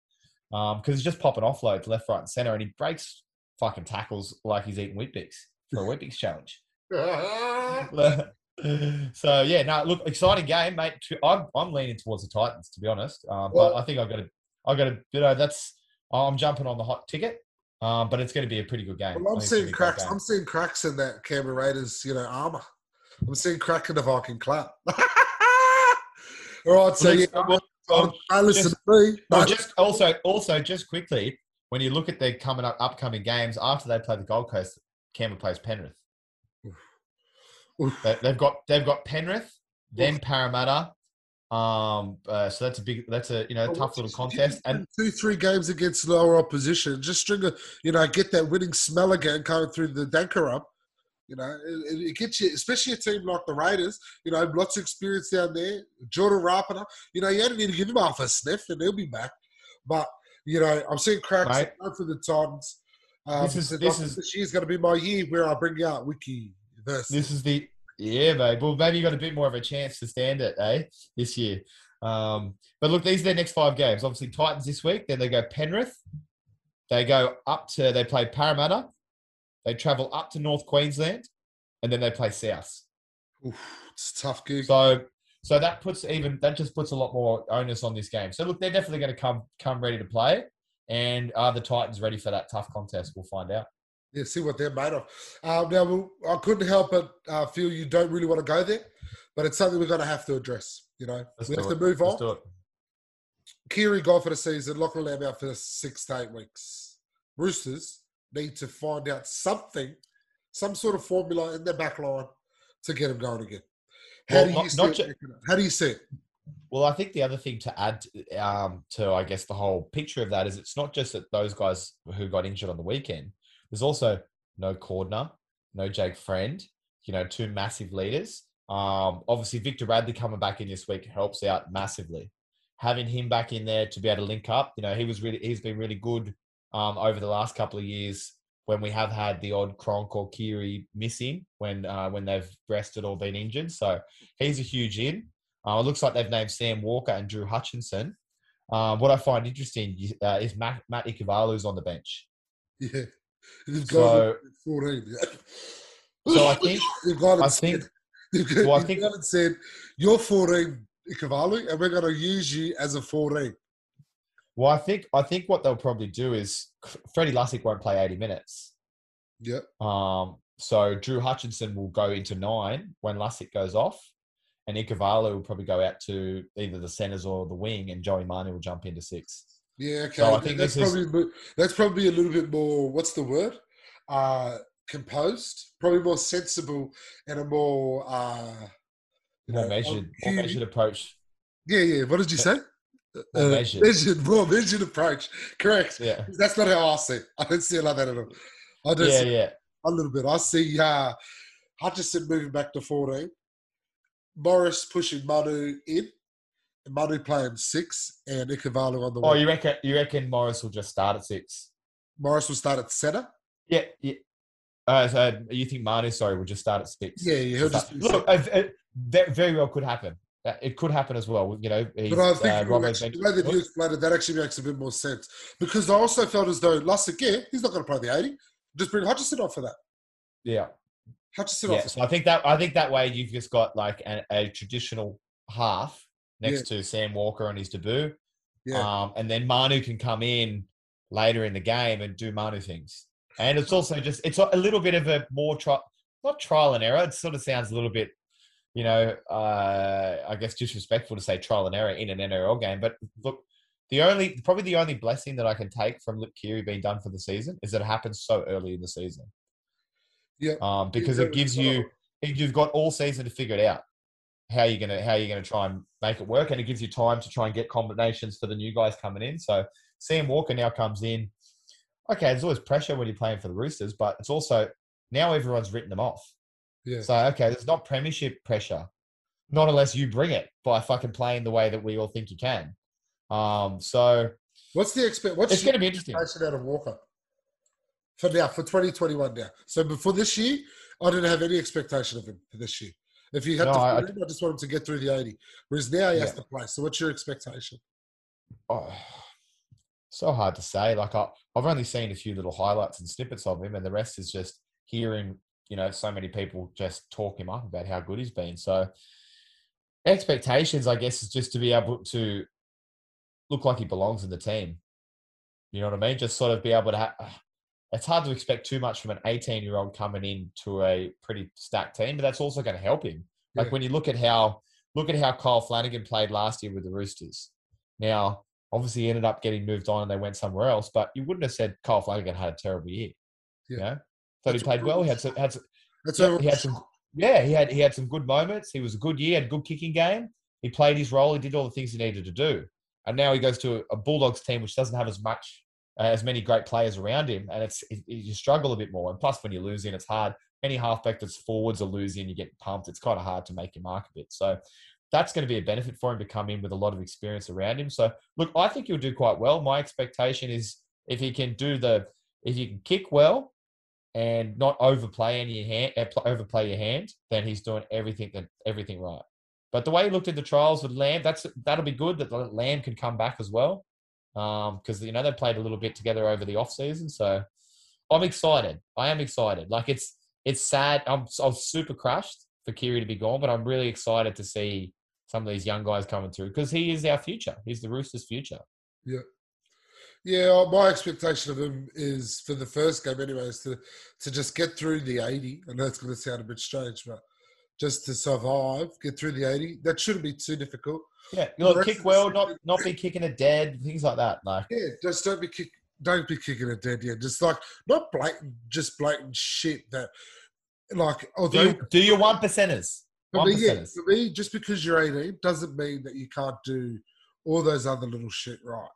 [0.50, 3.22] Because he's just popping offloads left, right, and center, and he breaks
[3.58, 5.34] fucking tackles like he's eating Weet Bix
[5.72, 6.60] for a Weet Bix challenge.
[9.14, 10.94] so yeah, no, look, exciting game, mate.
[11.22, 14.08] I'm I'm leaning towards the Titans to be honest, um, Well- but I think I've
[14.08, 14.28] got to,
[14.66, 15.74] I've got to, you know, that's
[16.12, 17.38] I'm jumping on the hot ticket,
[17.82, 19.24] um, but it's going to be a pretty good game.
[19.24, 20.04] Well, I'm think it's gonna seeing be a great cracks.
[20.08, 22.62] I'm seeing cracks in that Canberra Raiders, you know, armor.
[23.26, 24.70] I'm seeing crack in the Viking clap.
[26.66, 29.18] All right, so yeah, well, well, listen just- to me.
[29.30, 31.38] well, just also also just quickly,
[31.68, 34.78] when you look at their coming up upcoming games after they play the Gold Coast,
[35.12, 35.92] Canberra plays Penrith.
[37.82, 38.00] Oof.
[38.02, 39.52] They, they've got they've got Penrith,
[39.92, 40.92] then Parramatta.
[41.50, 45.10] Um, uh, so that's a big, that's a you know tough little contest, and two,
[45.10, 47.00] three games against lower opposition.
[47.02, 47.52] Just string a,
[47.82, 50.68] you know, get that winning smell again coming through the Danker up.
[51.28, 53.98] You know, it, it gets you, especially a team like the Raiders.
[54.24, 55.82] You know, lots of experience down there.
[56.10, 56.84] Jordan Rapana.
[57.14, 59.30] You know, you only need to give him half a sniff and he'll be back.
[59.86, 60.06] But
[60.46, 61.72] you know, I'm seeing cracks Right.
[61.96, 62.80] for the Titans.
[63.26, 65.82] Um, This is- this is- this year's going to be my year where I bring
[65.82, 66.52] out Wiki
[66.84, 67.08] verse.
[67.08, 67.66] This is the
[67.98, 68.60] yeah, mate.
[68.60, 70.82] Well, maybe you got a bit more of a chance to stand it, eh?
[71.16, 71.62] This year.
[72.02, 74.04] Um, but look, these are their next five games.
[74.04, 75.06] Obviously, Titans this week.
[75.06, 75.96] Then they go Penrith.
[76.90, 78.88] They go up to they play Parramatta.
[79.64, 81.24] They travel up to North Queensland,
[81.82, 82.82] and then they play South.
[83.46, 83.58] Oof,
[83.92, 84.64] it's a tough gig.
[84.64, 85.04] So
[85.44, 88.32] so that puts even that just puts a lot more onus on this game.
[88.32, 90.44] So look, they're definitely going to come come ready to play.
[90.88, 93.12] And are the Titans ready for that tough contest?
[93.14, 93.66] We'll find out.
[94.12, 95.06] Yeah, see what they're made of.
[95.42, 98.80] Um, now, I couldn't help but uh, feel you don't really want to go there,
[99.34, 100.88] but it's something we're going to have to address.
[100.98, 101.68] You know, Let's we have it.
[101.70, 102.36] to move Let's on.
[103.70, 104.78] Keary gone for the season.
[104.78, 106.98] Lachlan Lamb out for six to eight weeks.
[107.36, 108.03] Roosters
[108.34, 109.94] need to find out something,
[110.52, 112.26] some sort of formula in their back line
[112.84, 113.62] to get them going again.
[114.28, 115.20] How Well, do you not- see not it?
[115.20, 116.00] ju- How do you see it?
[116.70, 118.04] Well, I think the other thing to add
[118.36, 121.54] um, to, I guess, the whole picture of that is it's not just that those
[121.54, 123.30] guys who got injured on the weekend.
[123.70, 124.20] There's also
[124.58, 125.30] no Cordner,
[125.74, 126.62] no Jake Friend,
[127.04, 128.42] you know, two massive leaders.
[128.68, 132.30] Um, obviously, Victor Radley coming back in this week helps out massively.
[132.78, 135.22] Having him back in there to be able to link up, you know, he was
[135.22, 136.34] really, he's been really good
[136.74, 138.32] um, over the last couple of years
[138.66, 143.04] when we have had the odd Cronk or Keary missing when uh, when they've rested
[143.04, 143.70] or been injured.
[143.72, 144.00] So
[144.38, 145.28] he's a huge in.
[145.66, 148.16] Uh, it looks like they've named Sam Walker and Drew Hutchison.
[148.70, 152.26] Uh, what I find interesting uh, is Matt, Matt Ikuvalu's on the bench.
[152.80, 153.02] Yeah.
[153.84, 155.02] So- got 14.
[155.06, 155.28] Yeah.
[156.34, 157.84] So I think- they've gone and I think-
[158.32, 159.56] they've well, I think- said,
[159.98, 163.54] you're 14, Ikuvalu, and we're going to use you as a 14.
[164.56, 166.68] Well, I think I think what they'll probably do is
[167.14, 168.74] Freddie Lussick won't play 80 minutes.
[169.40, 169.60] Yeah.
[169.80, 174.00] Um, so Drew Hutchison will go into nine when Lussick goes off,
[174.68, 178.24] and Ikuvalu will probably go out to either the centers or the wing, and Joey
[178.24, 179.44] Manu will jump into six.
[179.76, 180.16] Yeah, okay.
[180.16, 182.90] So I think that's this is- probably that's probably a little bit more.
[182.92, 183.58] What's the word?
[184.08, 186.92] Uh, composed, probably more sensible
[187.26, 188.52] and a more uh,
[189.48, 191.16] you More know, measured, more measured approach.
[191.66, 192.04] Yeah, yeah.
[192.04, 192.58] What did you say?
[193.16, 193.82] Uh, measured.
[193.82, 195.28] measured, more measured approach.
[195.58, 196.00] Correct.
[196.00, 197.24] Yeah, That's not how I see it.
[197.38, 198.28] I don't see it like that at all.
[198.86, 199.50] I just yeah, yeah.
[199.84, 200.26] a little bit.
[200.26, 201.12] I see uh,
[201.80, 203.30] Hutchison moving back to 14,
[204.36, 206.08] Morris pushing Manu in,
[206.86, 209.42] and Manu playing six, and Ikuvalu on the Oh, wing.
[209.42, 209.76] you reckon?
[209.82, 211.70] You reckon Morris will just start at six?
[212.18, 213.26] Morris will start at centre.
[213.68, 214.14] Yeah, yeah.
[214.86, 217.24] Uh, so you think Manu, sorry, will just start at six?
[217.24, 218.74] Yeah, yeah, he'll just do Look, uh, it,
[219.34, 220.16] very well could happen.
[220.60, 221.56] It could happen as well.
[221.60, 223.94] You know, But I think uh, it will Robert actually, the way that you explained
[223.94, 225.26] it, that actually makes a bit more sense.
[225.58, 228.36] Because I also felt as though yeah, he's not going to play the 80.
[228.76, 229.74] Just bring Hutchison off for that.
[230.44, 230.66] yeah,
[231.36, 231.78] Hutchison yeah.
[231.78, 231.88] off.
[231.88, 235.18] So I think that I think that way you've just got like a, a traditional
[235.50, 236.04] half
[236.40, 238.12] next to Sam Walker on his debut,
[238.66, 238.80] Yeah.
[238.80, 240.64] um, and then Manu can come in
[241.10, 243.06] later in the game and do Manu things.
[243.38, 245.78] And it's also just it's a little bit of a more tri-
[246.22, 247.04] not trial and error.
[247.04, 248.10] It sort of sounds a little bit,
[248.74, 252.80] you know, uh, I guess disrespectful to say trial and error in an NRL game.
[252.80, 253.44] But look,
[253.90, 257.00] the only probably the only blessing that I can take from Luke Keary being done
[257.00, 259.26] for the season is that it happens so early in the season.
[260.38, 260.54] Yeah.
[260.60, 261.84] Um, because it gives you
[262.22, 263.82] you've got all season to figure it out
[264.50, 266.88] how you're gonna how you're gonna try and make it work, and it gives you
[266.88, 269.38] time to try and get combinations for the new guys coming in.
[269.38, 269.64] So
[269.98, 271.30] Sam Walker now comes in.
[272.10, 274.68] Okay, there's always pressure when you're playing for the Roosters, but it's also
[275.10, 276.22] now everyone's written them off.
[276.84, 277.00] Yeah.
[277.02, 278.86] So okay, there's not premiership pressure,
[279.50, 282.36] not unless you bring it by fucking playing the way that we all think you
[282.36, 282.74] can.
[283.30, 284.30] Um, so
[284.74, 285.36] What's the expect?
[285.36, 286.14] What's it's going to be interesting.
[286.14, 286.96] expectation out of Walker
[288.18, 289.46] for now for 2021 now?
[289.66, 290.58] So before this year,
[291.02, 292.92] I didn't have any expectation of him for this year.
[293.32, 295.12] If you had No, to, I- I, I just want him to get through the
[295.16, 295.36] 80.
[295.68, 296.34] Whereas now he has Yeah.
[296.36, 296.66] to play.
[296.66, 297.78] So what's your expectation?
[298.68, 298.92] Oh,
[300.10, 300.94] so hard to say.
[300.94, 303.90] Like I, I've only seen a few little highlights and snippets of him, and the
[303.90, 305.36] rest is just hearing,
[305.68, 308.56] you know, so many people just talk him up about how good he's been.
[308.56, 308.88] So
[310.06, 312.44] expectations, I guess, is just to be able to
[313.50, 314.78] look like he belongs in the team.
[315.72, 316.18] You know what I mean?
[316.18, 316.98] Just sort of be able to.
[316.98, 317.28] Ha- uh,
[317.92, 321.50] it's hard to expect too much from an 18 year old coming into a pretty
[321.54, 323.24] stacked team, but that's also going to help him.
[323.54, 323.72] Like Yeah.
[323.72, 324.62] when you look at how
[324.96, 327.50] look at how Kyle Flanagan played last year with the Roosters.
[327.98, 328.42] Now,
[328.72, 330.90] obviously, he ended up getting moved on and they went somewhere else.
[330.92, 333.10] But you wouldn't have said Kyle Flanagan had a terrible year.
[333.68, 333.76] Yeah.
[333.76, 333.98] You know,
[334.44, 335.02] thought he played well.
[335.02, 335.62] He had some, had some,
[336.04, 336.78] That's yeah, he had some.
[337.14, 338.70] Yeah, he had he had some good moments.
[338.72, 340.28] He was a good year, had a good kicking game.
[340.62, 341.32] He played his role.
[341.32, 342.64] He did all the things he needed to do.
[343.06, 345.62] And now he goes to a Bulldogs team which doesn't have as much,
[346.00, 349.10] uh, as many great players around him, and it's it, you struggle a bit more.
[349.10, 350.34] And plus, when you're losing, it's hard.
[350.62, 352.88] Any halfback that's forwards are losing, you get pumped.
[352.88, 354.26] It's kind of hard to make your mark a bit.
[354.30, 354.56] So
[355.12, 357.00] that's going to be a benefit for him to come in with a lot of
[357.00, 357.90] experience around him.
[357.90, 359.60] So look, I think he'll do quite well.
[359.60, 362.06] My expectation is if he can do the,
[362.42, 363.52] if he can kick well,
[364.14, 369.00] and not overplay any hand, uh, overplay your hand, then he's doing everything that everything
[369.00, 369.22] right.
[369.72, 372.18] But the way he looked at the trials with Lamb, that's that'll be good.
[372.18, 373.84] That Lamb can come back as well,
[374.34, 377.08] because you know they played a little bit together over the off season.
[377.08, 377.42] So
[378.10, 378.80] I'm excited.
[378.96, 379.70] I am excited.
[379.70, 381.02] Like it's it's sad.
[381.06, 384.92] I'm I'm super crushed for Keary to be gone, but I'm really excited to see
[385.26, 387.56] some of these young guys coming through because he is our future.
[387.64, 388.60] He's the Roosters' future.
[389.04, 389.20] Yeah,
[390.26, 393.78] uh, my expectation of him is for the first game, anyways, to
[394.20, 395.62] to just get through the 80.
[395.68, 397.20] I know it's going to sound a bit strange, but
[397.78, 399.78] just to survive, get through the 80.
[399.82, 401.02] That shouldn't be too difficult.
[401.32, 404.38] Yeah, The look, kick well, not not be kicking a dead, things like that.
[404.44, 405.68] Like Yeah, just don't be kick,
[406.02, 407.20] don't be kicking a dead yet.
[407.20, 407.56] Just like
[407.88, 410.10] not blatant, just blatant shit that,
[410.92, 413.02] like, do you, do your one percenters.
[413.32, 413.92] for me, yeah, percenters.
[413.94, 416.98] for me, just because you're 18 doesn't mean that you can't do
[417.44, 418.88] all those other little shit right.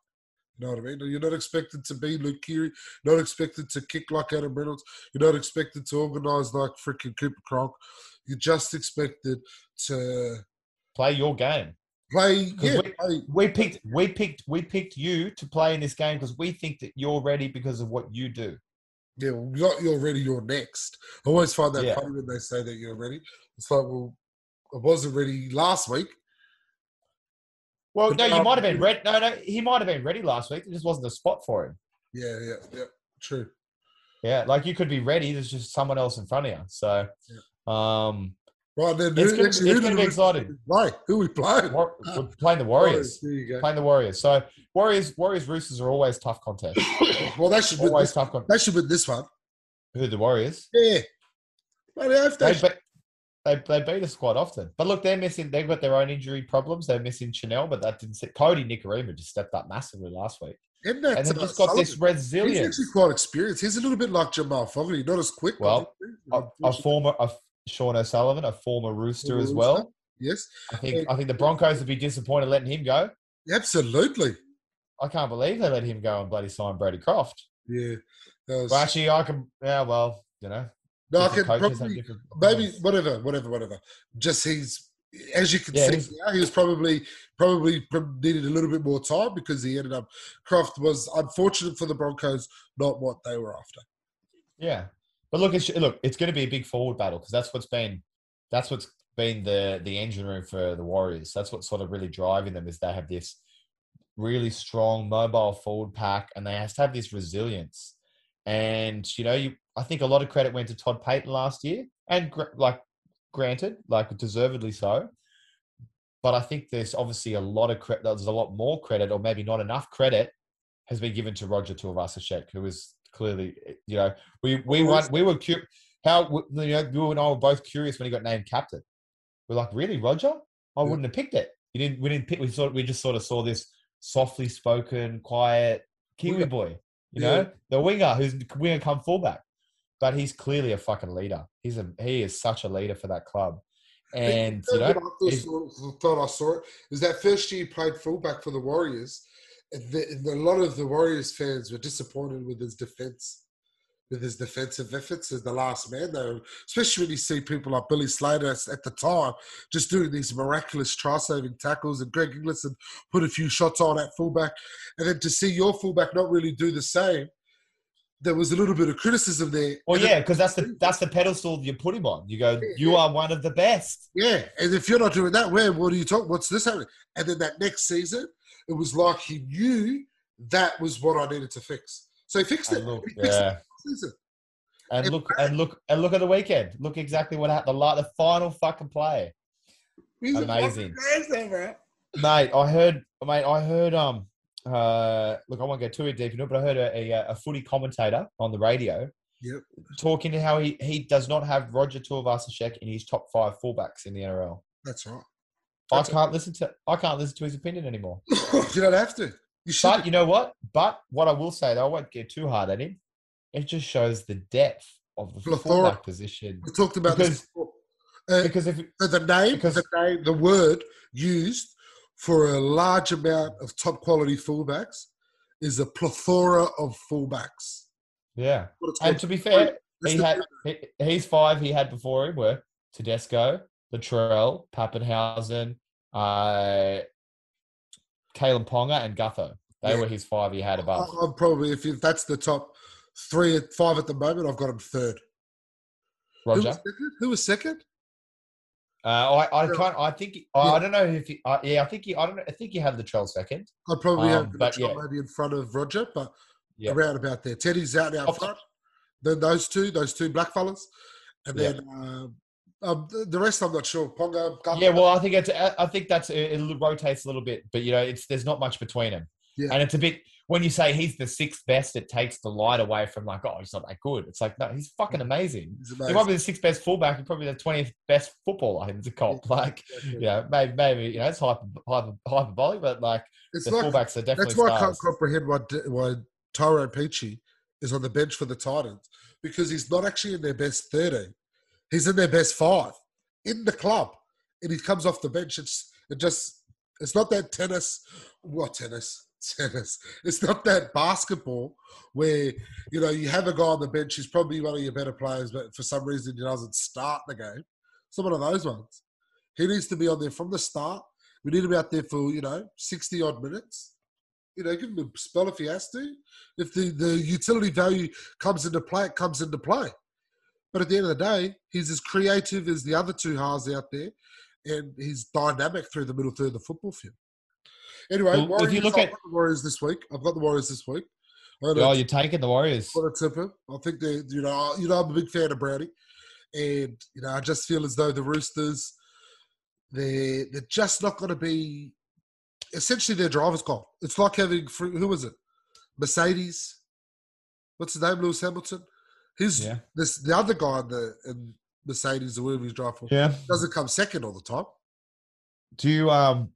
[0.58, 0.98] You know what I mean?
[1.02, 2.72] You're not expected to be Luke Keary,
[3.04, 4.82] not expected to kick like Adam Reynolds,
[5.14, 7.72] you're not expected to organise like freaking Cooper Cronk.
[8.26, 9.38] You're just expected
[9.86, 10.38] to
[10.96, 11.74] Play your game.
[12.10, 15.94] play, yeah, we- play, We picked, we picked, we picked you to play in this
[15.94, 18.58] game because we think that you're ready because of what you do.
[19.16, 20.98] Yeah, well, not you're ready, you're next.
[21.24, 21.94] I always find that Yeah.
[21.94, 23.20] funny when they say that you're ready.
[23.56, 24.16] It's like, well,
[24.74, 26.08] I wasn't ready last week.
[27.98, 29.00] Well, no, you um, might have been ready.
[29.04, 30.62] No, no, he might have been ready last week.
[30.64, 31.76] There just wasn't a spot for him.
[32.14, 32.84] Yeah, yeah, yeah.
[33.20, 33.48] True.
[34.22, 35.32] Yeah, like you could be ready.
[35.32, 36.64] There's just someone else in front of you.
[36.68, 37.08] So,
[37.66, 38.36] um,
[38.76, 40.58] Right then, It's who, gonna- actually, it's who gonna be we exciting.
[40.70, 40.90] Play?
[41.08, 41.72] Who we playing?
[41.72, 43.18] War- we're playing the Warriors.
[43.20, 43.58] There you go.
[43.58, 44.20] Playing the Warriors.
[44.20, 44.40] So,
[44.72, 46.78] Warriors, Warriors, Roosters are always tough contests.
[47.38, 47.80] well, they should.
[47.80, 49.24] Always This, tough con- they should win this one.
[49.94, 50.68] Who the Warriors?
[50.72, 51.00] Yeah.
[51.96, 52.74] But if they, They, be-
[53.56, 54.70] they they beat us quite often.
[54.76, 55.50] But look, they're missing.
[55.50, 56.86] They've got their own injury problems.
[56.86, 58.14] They're missing Chanel, but that didn't.
[58.16, 58.34] Sit.
[58.34, 61.94] Kodi Nikorima just stepped up massively last week, and and they've uh, just got this
[61.94, 62.16] Sullivan,
[62.48, 63.60] He's actually quite experienced.
[63.62, 65.56] He's a little bit like Jamal Fogarty, not as quick.
[65.60, 65.94] Well,
[66.32, 67.30] A, a former, a
[67.66, 69.56] Sean O'Sullivan, a former Rooster Former as Rooster.
[69.58, 69.92] well.
[70.20, 73.10] yes, I think I think the Broncos would be disappointed letting him go.
[73.52, 74.36] absolutely.
[75.00, 77.46] I can't believe they let him go and bloody sign Brodie Croft.
[77.68, 77.94] Yeah.
[78.48, 79.50] Was- Well, actually, I can.
[79.62, 80.66] Yeah, well, you know,
[81.10, 82.02] no, I can probably
[82.40, 82.80] maybe opinions.
[82.82, 83.78] whatever, whatever, whatever.
[84.18, 84.88] Just he's
[85.34, 87.02] as you can Yeah, see now, he was probably
[87.38, 87.86] probably
[88.20, 90.08] needed a little bit more time because he ended up.
[90.44, 92.48] Croft was unfortunate for the Broncos,
[92.78, 93.80] not what they were after.
[94.58, 94.86] Yeah,
[95.30, 97.66] but look, it's look, it's going to be a big forward battle because that's what's
[97.66, 98.02] been,
[98.50, 101.32] that's what's been the the engine room for the Warriors.
[101.32, 103.36] That's what's sort of really driving them is they have this
[104.16, 107.94] really strong mobile forward pack and they have to have this resilience.
[108.44, 111.62] And you know, you I think a lot of credit went to Todd Payten last
[111.64, 112.80] year, and gr- like
[113.32, 115.08] granted, like deservedly so.
[116.22, 118.02] But I think there's obviously a lot of credit.
[118.04, 120.32] There's a lot more credit, or maybe not enough credit,
[120.86, 124.12] has been given to Roger Tuivasa-Sheck, who is clearly, eh, you know,
[124.42, 125.62] we we want we were cu-
[126.04, 126.62] how you know
[126.92, 128.82] you and I were both curious when he got named captain.
[129.48, 130.32] We're like, really, Roger?
[130.76, 131.50] I wouldn't have picked it.
[131.74, 132.00] You didn't.
[132.00, 132.40] We didn't pick.
[132.40, 132.74] We sort.
[132.74, 133.66] We just sort of saw this
[134.00, 135.82] softly spoken, quiet
[136.18, 136.78] Kiwi boy.
[137.12, 137.30] You Yeah.
[137.36, 139.40] know, the winger who's winger come fullback,
[140.00, 141.44] but he's clearly a fucking leader.
[141.62, 143.58] He's a he is such a leader for that club,
[144.14, 144.92] and you know, I
[146.00, 149.24] thought, I saw it is that first year he played fullback for the Warriors.
[149.70, 153.44] And the, a lot of the Warriors fans were disappointed with his defense,
[154.10, 156.10] with his defensive efforts as the last man.
[156.10, 159.34] Though, especially when you see people like Billy Slater at the time
[159.70, 162.74] just doing these miraculous try-saving tackles, and Greg Ingleson
[163.12, 164.52] put a few shots on at fullback,
[164.96, 167.28] and then to see your fullback not really do the same.
[168.20, 169.76] There was a little bit of criticism there.
[169.86, 172.28] well, And yeah, because that's the that's the pedestal you put him on.
[172.28, 174.10] You go, you are one of the best.
[174.14, 176.28] Yeah, and if you're not doing that, where what are you talking?
[176.28, 176.88] What's this happening?
[177.16, 178.26] And then that next season,
[178.68, 180.04] it was like he knew
[180.50, 182.08] that was what I needed to fix.
[182.26, 182.78] So he fixed it.
[182.78, 183.58] And look, fixed yeah,
[184.90, 186.72] and And- look, and look, and look at the weekend.
[186.78, 187.80] Look exactly what happened.
[187.80, 189.34] The, the final fucking play.
[190.20, 190.94] He's Amazing.
[191.48, 191.74] bro.
[192.16, 192.50] mate.
[192.54, 193.44] I heard, mate.
[193.44, 193.94] I heard.
[193.94, 194.26] Um,
[194.74, 197.34] uh, look, I won't go too deep into it, but I heard a, a, a
[197.34, 199.08] footy commentator on the radio
[199.40, 199.62] Yep.
[200.00, 204.04] talking to how he he does not have Roger Tuivasa-Sheck in his top five fullbacks
[204.06, 204.60] in the NRL.
[204.84, 205.22] That's right.
[205.92, 208.20] I can't listen to I can't listen to his opinion anymore.
[208.28, 209.32] you don't have to.
[209.64, 209.88] You should.
[209.90, 210.54] But you know what?
[210.72, 212.98] But what I will say, though, I won't get too hard at him.
[213.52, 215.58] It just shows the depth of the Plethora.
[215.62, 216.60] fullback position.
[216.64, 217.70] we talked about because- this before.
[218.30, 221.74] Uh, Because if the, the name, because- the name, the word used
[222.18, 225.06] for a large amount of top quality fullbacks
[225.62, 227.84] is a plethora of fullbacks.
[228.36, 228.66] yeah,
[229.02, 232.62] and to be fair, That's he had he, he's five he had before him were
[232.92, 233.60] Tedesco,
[233.94, 235.76] Latrell, Papenhuyzen,
[236.12, 237.00] uh,
[238.36, 239.54] Kalyn Ponga, and Gutho.
[239.82, 240.00] They Yeah.
[240.00, 241.08] were his five he had above.
[241.22, 242.74] I'm probably if, if that's the top
[243.30, 245.18] three five at the moment, I've got him third.
[246.44, 247.12] Who was Roger, second?
[247.20, 247.84] Who was second?
[249.04, 249.96] Uh, I I can't.
[249.98, 250.72] I think I, Yeah.
[250.72, 252.72] I don't know if he, uh, yeah I think he I don't know I think
[252.72, 253.70] he had Latrell second.
[253.90, 255.02] I'd probably Um, have but Latrell yeah.
[255.02, 256.32] maybe in front of Roger, but
[256.76, 256.92] Yeah.
[256.92, 257.54] around about there.
[257.56, 258.58] Teddy's out out front.
[259.22, 260.86] Then those two, those two black fellas,
[261.46, 261.72] and Yeah.
[261.72, 262.36] then um,
[262.82, 264.08] um, the, the rest I'm not sure.
[264.08, 264.56] Ponga.
[264.80, 267.64] Yeah, well, I think it's I I think that's it, it rotates a little bit,
[267.72, 269.26] but you know, it's there's not much between them,
[269.56, 269.70] Yeah.
[269.72, 272.80] and it's a bit when you say he's the sixth best, it takes the light
[272.80, 274.26] away from like, oh, he's not that good.
[274.26, 275.76] It's like, no, he's fucking amazing.
[275.78, 276.14] He's He amazing.
[276.14, 277.16] might be the sixth best fullback.
[277.18, 279.48] He's probably the twentieth best footballer in the comp.
[279.48, 280.10] Like, Yeah.
[280.12, 283.84] you know, maybe maybe you know it's hyper, hyper, hyperbolic, but like It's the like
[283.86, 286.14] fullbacks are definitely That's why I can't comprehend why, why
[286.54, 287.40] Tyrone Peachey
[287.80, 289.08] is on the bench for the Titans
[289.42, 291.26] because he's not actually in their best thirty.
[291.90, 292.92] He's in their best five
[293.44, 294.14] in the club.
[294.62, 295.58] And he comes off the bench.
[295.58, 296.64] It's it just,
[297.00, 298.00] it's not that tennis.
[298.42, 299.27] What tennis?
[299.40, 299.98] Tennis.
[300.24, 301.76] It's not that basketball
[302.12, 302.52] where,
[302.92, 305.12] you know, you have a guy on the bench who's probably one of your better
[305.12, 307.64] players, but for some reason he doesn't start the game.
[308.08, 309.02] It's one of those ones.
[309.56, 311.02] He needs to be on there from the start.
[311.44, 313.94] We need him out there for, you know, 60 odd minutes
[314.56, 316.14] You know, give him a spell if he has to.
[316.58, 318.08] If the, the utility value
[318.40, 319.88] comes into play, it comes into play.
[320.72, 323.72] But at the end of the day, he's as creative as the other two halves
[323.72, 324.10] out there,
[324.66, 327.14] and he's dynamic through the middle third of the football field.
[328.10, 329.98] Anyway, Well, if you look I've at- the Warriors this week.
[330.12, 331.04] I've got the Warriors this week.
[331.62, 332.88] Oh, you're taking the Warriors.
[332.90, 333.52] for the tipper.
[333.68, 335.90] I think they, you know, you know, I'm a big fan of Brownie,
[336.54, 338.94] and you know, I just feel as though the Roosters,
[339.90, 341.92] they they're just not going to be.
[342.74, 343.82] Essentially, their driver's gone.
[344.02, 345.32] It's like having who was it?
[345.98, 346.76] Mercedes.
[347.78, 348.20] What's his name?
[348.20, 348.82] Lewis Hamilton.
[349.38, 349.78] His Yeah.
[349.94, 351.54] this the other guy in the in
[351.86, 353.34] Mercedes or whatever he's driving for Yeah.
[353.48, 354.66] doesn't come second all the time.
[355.76, 356.52] Do you um?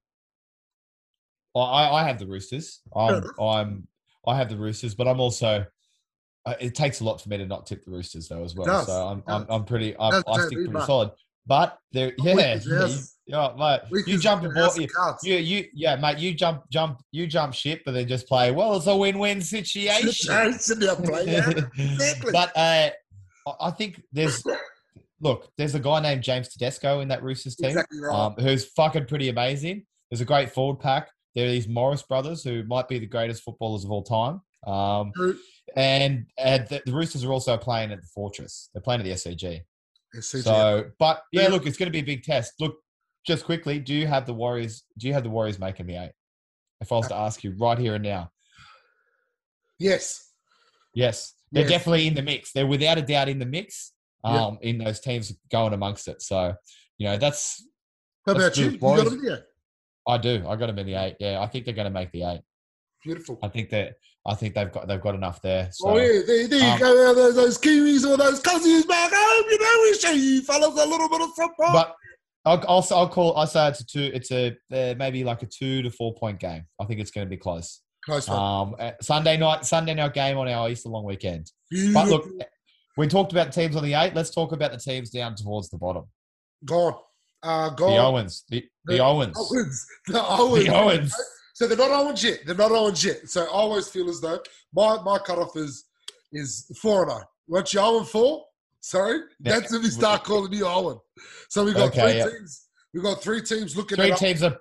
[1.60, 2.80] I I have the Roosters.
[2.94, 3.24] I'm.
[3.40, 3.86] I'm
[4.26, 5.64] I have the Roosters, but I'm also.
[6.44, 8.66] Uh, it takes a lot for me to not tip the Roosters though as well.
[8.66, 9.46] does, so I'm, I'm.
[9.48, 10.86] I'm pretty I, I stick pretty back.
[10.86, 11.10] solid.
[11.44, 14.76] But there, yeah, as yeah, you, yeah, mate, you jump aboard.
[14.76, 14.86] You,
[15.24, 18.52] you, you, yeah, mate, you jump, jump, you jump ship, but then just play.
[18.52, 20.12] Well, it's a win-win situation.
[20.12, 21.50] Situation play, yeah.
[21.76, 22.30] Exactly.
[22.32, 22.90] but uh,
[23.48, 24.44] I- I think there's
[25.20, 28.14] look, there's a guy named James Tedesco in that Roosters team, Exactly right.
[28.14, 29.84] um, who's fucking pretty amazing.
[30.10, 31.08] There's a great forward pack.
[31.34, 34.40] There are these Morris brothers who might be the greatest footballers of all time.
[34.66, 35.12] Um,
[35.76, 38.68] and uh, the, the Roosters are also playing at the Fortress.
[38.72, 39.62] They're playing at the SCG.
[40.14, 40.42] SCG.
[40.42, 42.54] So, but yeah, look, it's going to be a big test.
[42.60, 42.76] Look,
[43.26, 44.84] just quickly, do you have the Warriors?
[44.98, 46.12] Do you have the Warriors making the eight?
[46.80, 48.30] If I was to ask you right here and now,
[49.78, 50.32] yes.
[50.94, 51.70] yes, they're Yes.
[51.70, 52.52] definitely in the mix.
[52.52, 53.92] They're without a doubt in the mix.
[54.24, 56.22] Um, in those teams going amongst it.
[56.22, 56.54] So,
[56.96, 57.66] you know, that's
[58.24, 58.78] How about you?
[58.80, 59.38] You
[60.06, 60.44] I do.
[60.48, 61.16] I got them in the eight.
[61.20, 62.42] Yeah, I think they're going to make the eight.
[63.04, 63.38] Beautiful.
[63.42, 63.94] I think that
[64.26, 65.68] I think they've got they've got enough there.
[65.72, 65.90] So.
[65.90, 67.14] oh yeah, there, there you um, go.
[67.14, 69.44] Those, those Kiwis or those cousins back home.
[69.50, 71.72] You know, we show you fellas a little bit of football.
[71.72, 71.96] But
[72.44, 73.36] I'll, I'll, I'll call.
[73.36, 74.10] I say it's a two.
[74.14, 76.64] It's a uh, maybe like a two to four point game.
[76.80, 77.80] I think it's going to be close.
[78.04, 78.38] Close one.
[78.38, 81.50] Um, uh, Sunday night, Sunday night game on our Easter long weekend.
[81.92, 82.28] But look,
[82.96, 84.14] we talked about teams on the eight.
[84.14, 86.04] Let's talk about the teams down towards the bottom.
[86.64, 86.94] gone.
[87.42, 87.84] Uh, The.
[87.84, 88.44] Owens.
[88.48, 89.36] The, the The Owens.
[89.38, 89.86] Owens.
[90.06, 90.64] The Owens.
[90.66, 91.14] The Owens.
[91.54, 92.40] So they're not Owens yet.
[92.46, 93.28] They're not Owens yet.
[93.28, 94.40] So I always feel as though
[94.74, 95.84] my my cutoff is
[96.32, 97.22] is four and zero.
[97.48, 98.44] Once you're Owen four,
[98.80, 100.98] sorry, that's when we start calling you Owen.
[101.48, 102.26] So we've got Okay, three yeah.
[102.26, 102.68] teams.
[102.94, 104.18] We've got three teams looking Three at.
[104.18, 104.56] teams are.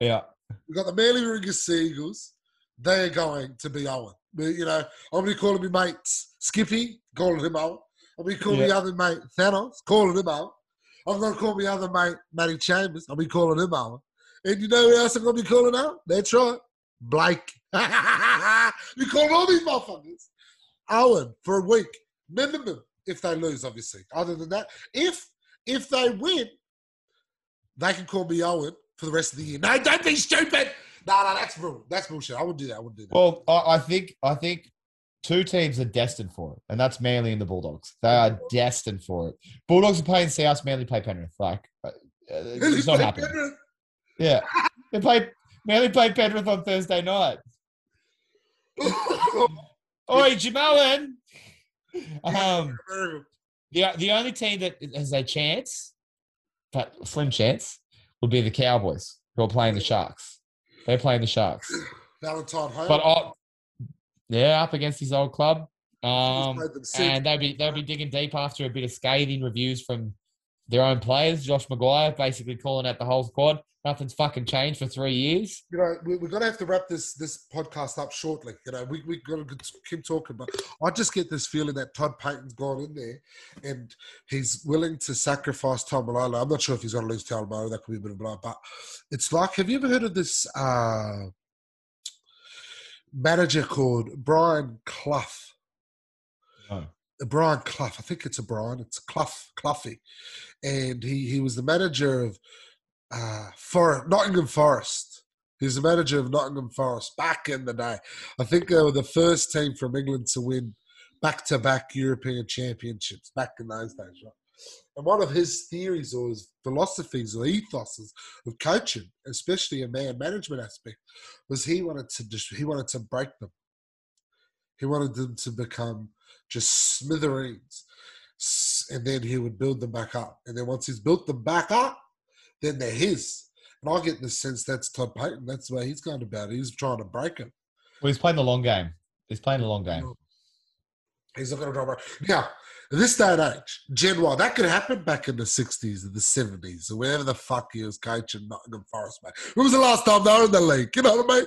[0.00, 0.22] Yeah.
[0.68, 2.32] We've got the Manly Warriors Seagulls.
[2.78, 4.14] They are going to be Owen.
[4.34, 4.82] But, you know,
[5.12, 7.78] I'm going to call my mate Skippy, calling him Owen.
[8.18, 8.76] I'm going to call Yeah.
[8.78, 10.50] other mate Thanos, calling him Owen.
[11.06, 13.06] I'm to call my other mate Matty Chambers.
[13.08, 14.00] I'll be calling him Owen.
[14.44, 16.00] And you know who else I'm to be calling out?
[16.06, 16.58] That's right,
[17.00, 17.52] Blake.
[17.74, 20.28] you call all these motherfuckers
[20.90, 21.86] Owen for a week
[22.28, 24.02] minimum if they lose, obviously.
[24.12, 25.28] Other than that, if
[25.66, 26.48] if they win,
[27.76, 29.58] they can call me Owen for the rest of the year.
[29.58, 30.72] No, don't be stupid.
[31.06, 31.84] No, no, that's bull.
[31.88, 32.36] That's bullshit.
[32.36, 32.76] I wouldn't do that.
[32.76, 33.14] I wouldn't do that.
[33.14, 34.70] Well, I think I think
[35.22, 37.94] two teams are destined for it, and that's Manly and the Bulldogs.
[38.02, 39.34] They are destined for it.
[39.68, 40.64] Bulldogs are playing South.
[40.64, 41.34] Manly play Penrith.
[41.38, 41.90] Like uh,
[42.30, 43.56] it's not happening.
[44.18, 44.40] Yeah,
[44.92, 45.28] they play.
[45.66, 47.38] Manly play Penrith on Thursday night.
[48.80, 51.12] Oi, Jamoan.
[52.24, 52.78] Um,
[53.70, 55.94] the the only team that has a chance,
[56.72, 57.78] but slim chance,
[58.20, 60.40] would be the Cowboys, who are playing the Sharks.
[60.86, 61.72] They're playing the Sharks,
[62.22, 62.88] Valentine Holmes.
[62.88, 63.30] but uh,
[64.28, 65.66] yeah, up against his old club.
[66.02, 67.00] Um, played them six.
[67.00, 70.14] and they'll be they'll be digging deep after a bit of scathing reviews from
[70.68, 71.44] their own players.
[71.44, 73.60] Josh McGuire basically calling out the whole squad.
[73.84, 75.64] Nothing's fucking changed for three years.
[75.72, 78.54] you know, we, we're gonna have to wrap this this podcast up shortly.
[78.64, 79.44] You know, we we gotta
[79.88, 80.50] keep talking, but
[80.84, 83.20] I just get this feeling that Todd Payten's gone in there,
[83.64, 83.94] and
[84.28, 86.42] he's willing to sacrifice Taumalolo.
[86.42, 87.70] I'm not sure if he's gonna lose Taumalolo.
[87.70, 88.56] That could be a bit of a blow, but
[89.10, 91.26] it's like, have you ever heard of this uh,
[93.12, 95.24] manager called Brian Clough?
[96.70, 96.86] No.
[97.26, 97.86] Brian Clough.
[97.86, 98.80] I think it's a Brian.
[98.80, 100.00] It's Clough, Cloughie,
[100.62, 102.38] and he he was the manager of
[103.12, 105.24] uh, for Nottingham Forest.
[105.60, 107.98] He was the manager of Nottingham Forest back in the day.
[108.40, 110.74] I think they were the first team from England to win
[111.20, 114.32] back-to-back European championships back in those days, right?
[114.96, 118.10] And one of his theories or his philosophies or ethoses
[118.46, 120.96] of coaching, especially a man management aspect,
[121.48, 123.50] was he wanted to just he wanted to break them.
[124.78, 126.10] He wanted them to become
[126.50, 127.84] just smithereens,
[128.90, 130.40] and then he would build them back up.
[130.46, 131.98] And then once he's built them back up,
[132.60, 133.44] then they're his.
[133.82, 135.46] And I get the sense that's Todd Payten.
[135.46, 136.56] That's the way he's going about it.
[136.56, 137.50] He's trying to break it.
[138.00, 138.92] Well, he's playing the long game.
[139.28, 140.12] He's playing the long game.
[141.36, 142.00] He's not going to drop.
[142.28, 142.48] Now,
[142.98, 146.20] this day and age, Gen Y, that could happen back in the 60s and the
[146.20, 149.32] 70s or wherever the fuck he was coaching Nottingham Forest, mate.
[149.54, 150.94] When was the last time they were in the league?
[150.94, 151.46] You know what I mean?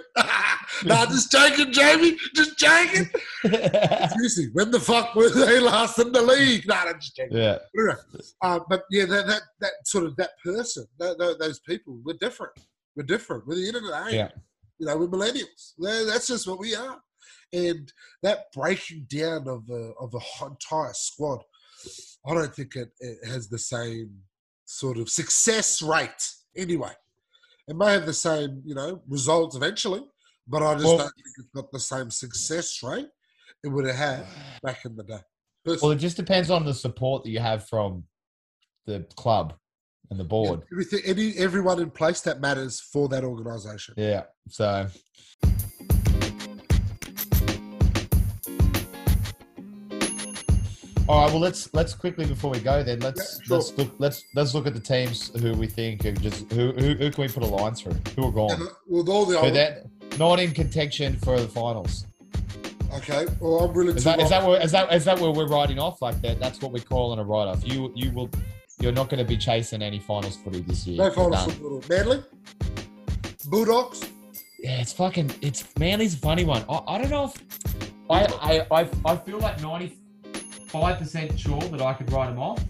[0.85, 2.17] nah, just joking, Jamie.
[2.35, 3.09] Just joking.
[3.43, 6.67] Seriously, when the fuck were they last in the league?
[6.67, 7.37] Nah, I'm just joking.
[7.37, 7.57] yeah.
[8.41, 12.17] Uh, but yeah, that, that that sort of that person, that, that, those people, we're
[12.19, 12.53] different.
[12.95, 13.45] We're different.
[13.45, 14.13] We're the internet age.
[14.13, 14.29] Yeah.
[14.79, 15.73] You know, we're millennials.
[15.77, 16.99] That's just what we are.
[17.55, 17.91] And
[18.21, 21.41] that breaking down of a of whole entire squad,
[22.25, 24.11] I don't think it, it has the same
[24.65, 26.29] sort of success rate.
[26.55, 26.91] Anyway,
[27.67, 30.01] it may have the same, you know, results eventually,
[30.47, 33.07] but I just Well- don't think it's got the same success rate
[33.63, 34.25] it would have had
[34.61, 35.19] back in the day.
[35.81, 38.03] Well, it just depends on the support that you have from
[38.85, 39.55] the club
[40.11, 40.61] and the board.
[40.71, 43.95] Everything, any, everyone in place that matters for that organisation.
[43.97, 44.23] Yeah.
[44.49, 44.87] So.
[51.07, 51.31] All right.
[51.31, 53.57] Well, let's let's quickly before we go then let's Yeah, sure.
[53.57, 56.95] let's look let's let's look at the teams who we think are just who who,
[56.95, 57.95] who can we put a line through?
[58.15, 58.67] Who are gone?
[58.87, 59.85] With all the that
[60.17, 62.05] not in contention for the finals.
[62.95, 63.93] okay, well, I'm really.
[63.93, 66.39] Is that is that where is that is that where we're riding off like that?
[66.39, 67.67] That's what we're calling a write off.
[67.67, 68.29] You you will
[68.79, 70.97] you're not going to be chasing any finals footy this year.
[70.97, 71.83] no You're final football.
[71.89, 72.23] Manly,
[73.47, 74.09] Bulldogs.
[74.59, 75.31] Yeah, it's fucking.
[75.41, 76.65] It's Manly's a funny one.
[76.67, 77.43] I, I don't know if
[78.09, 79.97] I, I I I feel like ninety
[80.81, 82.61] five percent sure that I could write them off,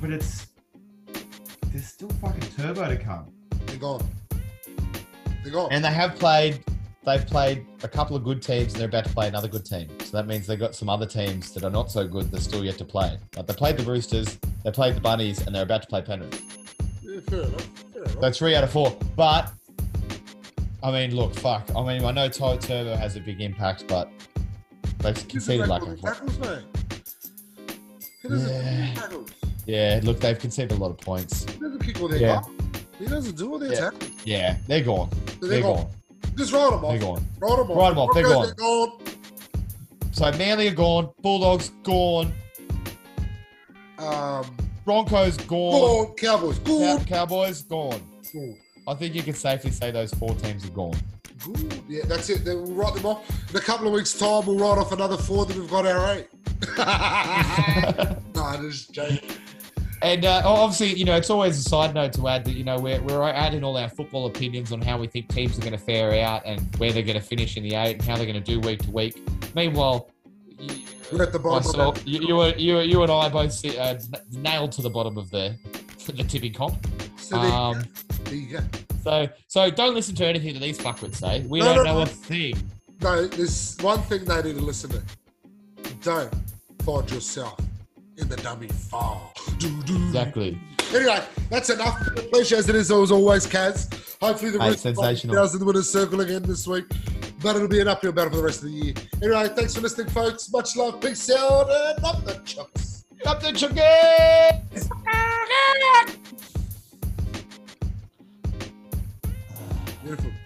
[0.00, 0.48] but it's
[1.66, 3.32] there's still fucking turbo to come.
[3.66, 4.04] They're gone.
[5.44, 5.68] They're gone.
[5.70, 6.64] And they have played.
[7.06, 9.88] They've played a couple of good teams, and they're about to play another good team.
[10.00, 12.30] So that means they've got some other teams that are not so good.
[12.32, 13.16] They're still yet to play.
[13.36, 16.42] Like they played the Roosters, they played the Bunnies, and they're about to play Penrith.
[17.02, 17.62] yeah, fair enough.
[17.92, 18.20] Fair enough.
[18.20, 18.96] So three out of four.
[19.14, 19.52] But
[20.82, 21.70] I mean, look, fuck.
[21.76, 24.10] I mean, I know Ty Turbo has a big impact, but
[25.04, 26.62] a conceded like a tackles, mate.
[28.22, 28.94] He Yeah.
[28.94, 29.30] tackles.
[29.66, 30.00] yeah.
[30.02, 31.44] Look, they've conceded a lot of points.
[31.44, 32.42] He doesn't kick all their Yeah.
[32.98, 33.80] He doesn't do all their Yeah.
[33.90, 34.10] tackles.
[34.24, 35.08] Yeah, they're gone.
[35.40, 35.76] So They're gone.
[35.76, 35.90] gone.
[36.36, 36.90] Just write them off.
[36.90, 37.26] They're gone.
[37.38, 37.76] Write them off.
[37.76, 38.10] Write 'em off.
[38.14, 38.46] They're gone.
[38.46, 38.92] They're gone.
[40.12, 41.08] So Manly are gone.
[41.22, 42.32] Bulldogs gone.
[43.98, 46.06] Um, Broncos gone.
[46.06, 46.14] gone.
[46.16, 46.58] Cowboys.
[46.58, 46.64] Cow-
[46.98, 47.06] Good.
[47.06, 48.02] Cowboys gone.
[48.32, 48.56] Good.
[48.86, 50.96] I think you can safely say those four teams are gone.
[51.44, 51.82] Good.
[51.88, 52.44] Yeah, that's it.
[52.44, 53.28] Then we'll write them off.
[53.50, 56.14] In a couple of weeks' time, we'll write off another four that we've got our
[56.16, 56.28] eight.
[58.34, 59.20] no, I'm just joking.
[60.02, 62.78] And uh, obviously, you know, it's always a side note to add that, you know,
[62.78, 65.78] we're, we're adding all our football opinions on how we think teams are going to
[65.78, 68.42] fare out and where they're going to finish in the eight and how they're going
[68.42, 69.20] to do week to week.
[69.54, 70.10] Meanwhile,
[70.58, 70.74] you,
[71.12, 73.98] We're at the bottom myself, you, you, and- you, you and I both sit, uh,
[74.32, 75.56] nailed to the bottom of the
[76.06, 76.84] the tipping comp.
[77.30, 78.24] So there, Um, you go.
[78.24, 78.60] there you go.
[79.04, 81.44] so so don't listen to anything that these fuckwits say.
[81.48, 82.02] We No, don't no, know no.
[82.02, 82.54] a thing.
[83.00, 85.02] No, there's one thing they need to listen to.
[86.02, 86.34] Don't
[86.82, 87.58] find yourself
[88.18, 89.32] in the dummy file.
[89.62, 90.58] Exactly.
[90.92, 91.98] Anyway, that's enough.
[92.32, 93.88] Pleasure as it is as always, Kaz.
[94.20, 95.36] Hopefully the Mate, Roosters sensational.
[95.36, 96.84] doesn't win a circle again this week.
[97.42, 98.94] But it'll be an uphill battle for the rest of the year.
[99.22, 100.50] Anyway, thanks for listening, folks.
[100.52, 101.00] Much love.
[101.00, 103.04] Peace out and up the chucks.
[103.24, 104.90] Up the chickens!
[110.10, 110.39] Beautiful.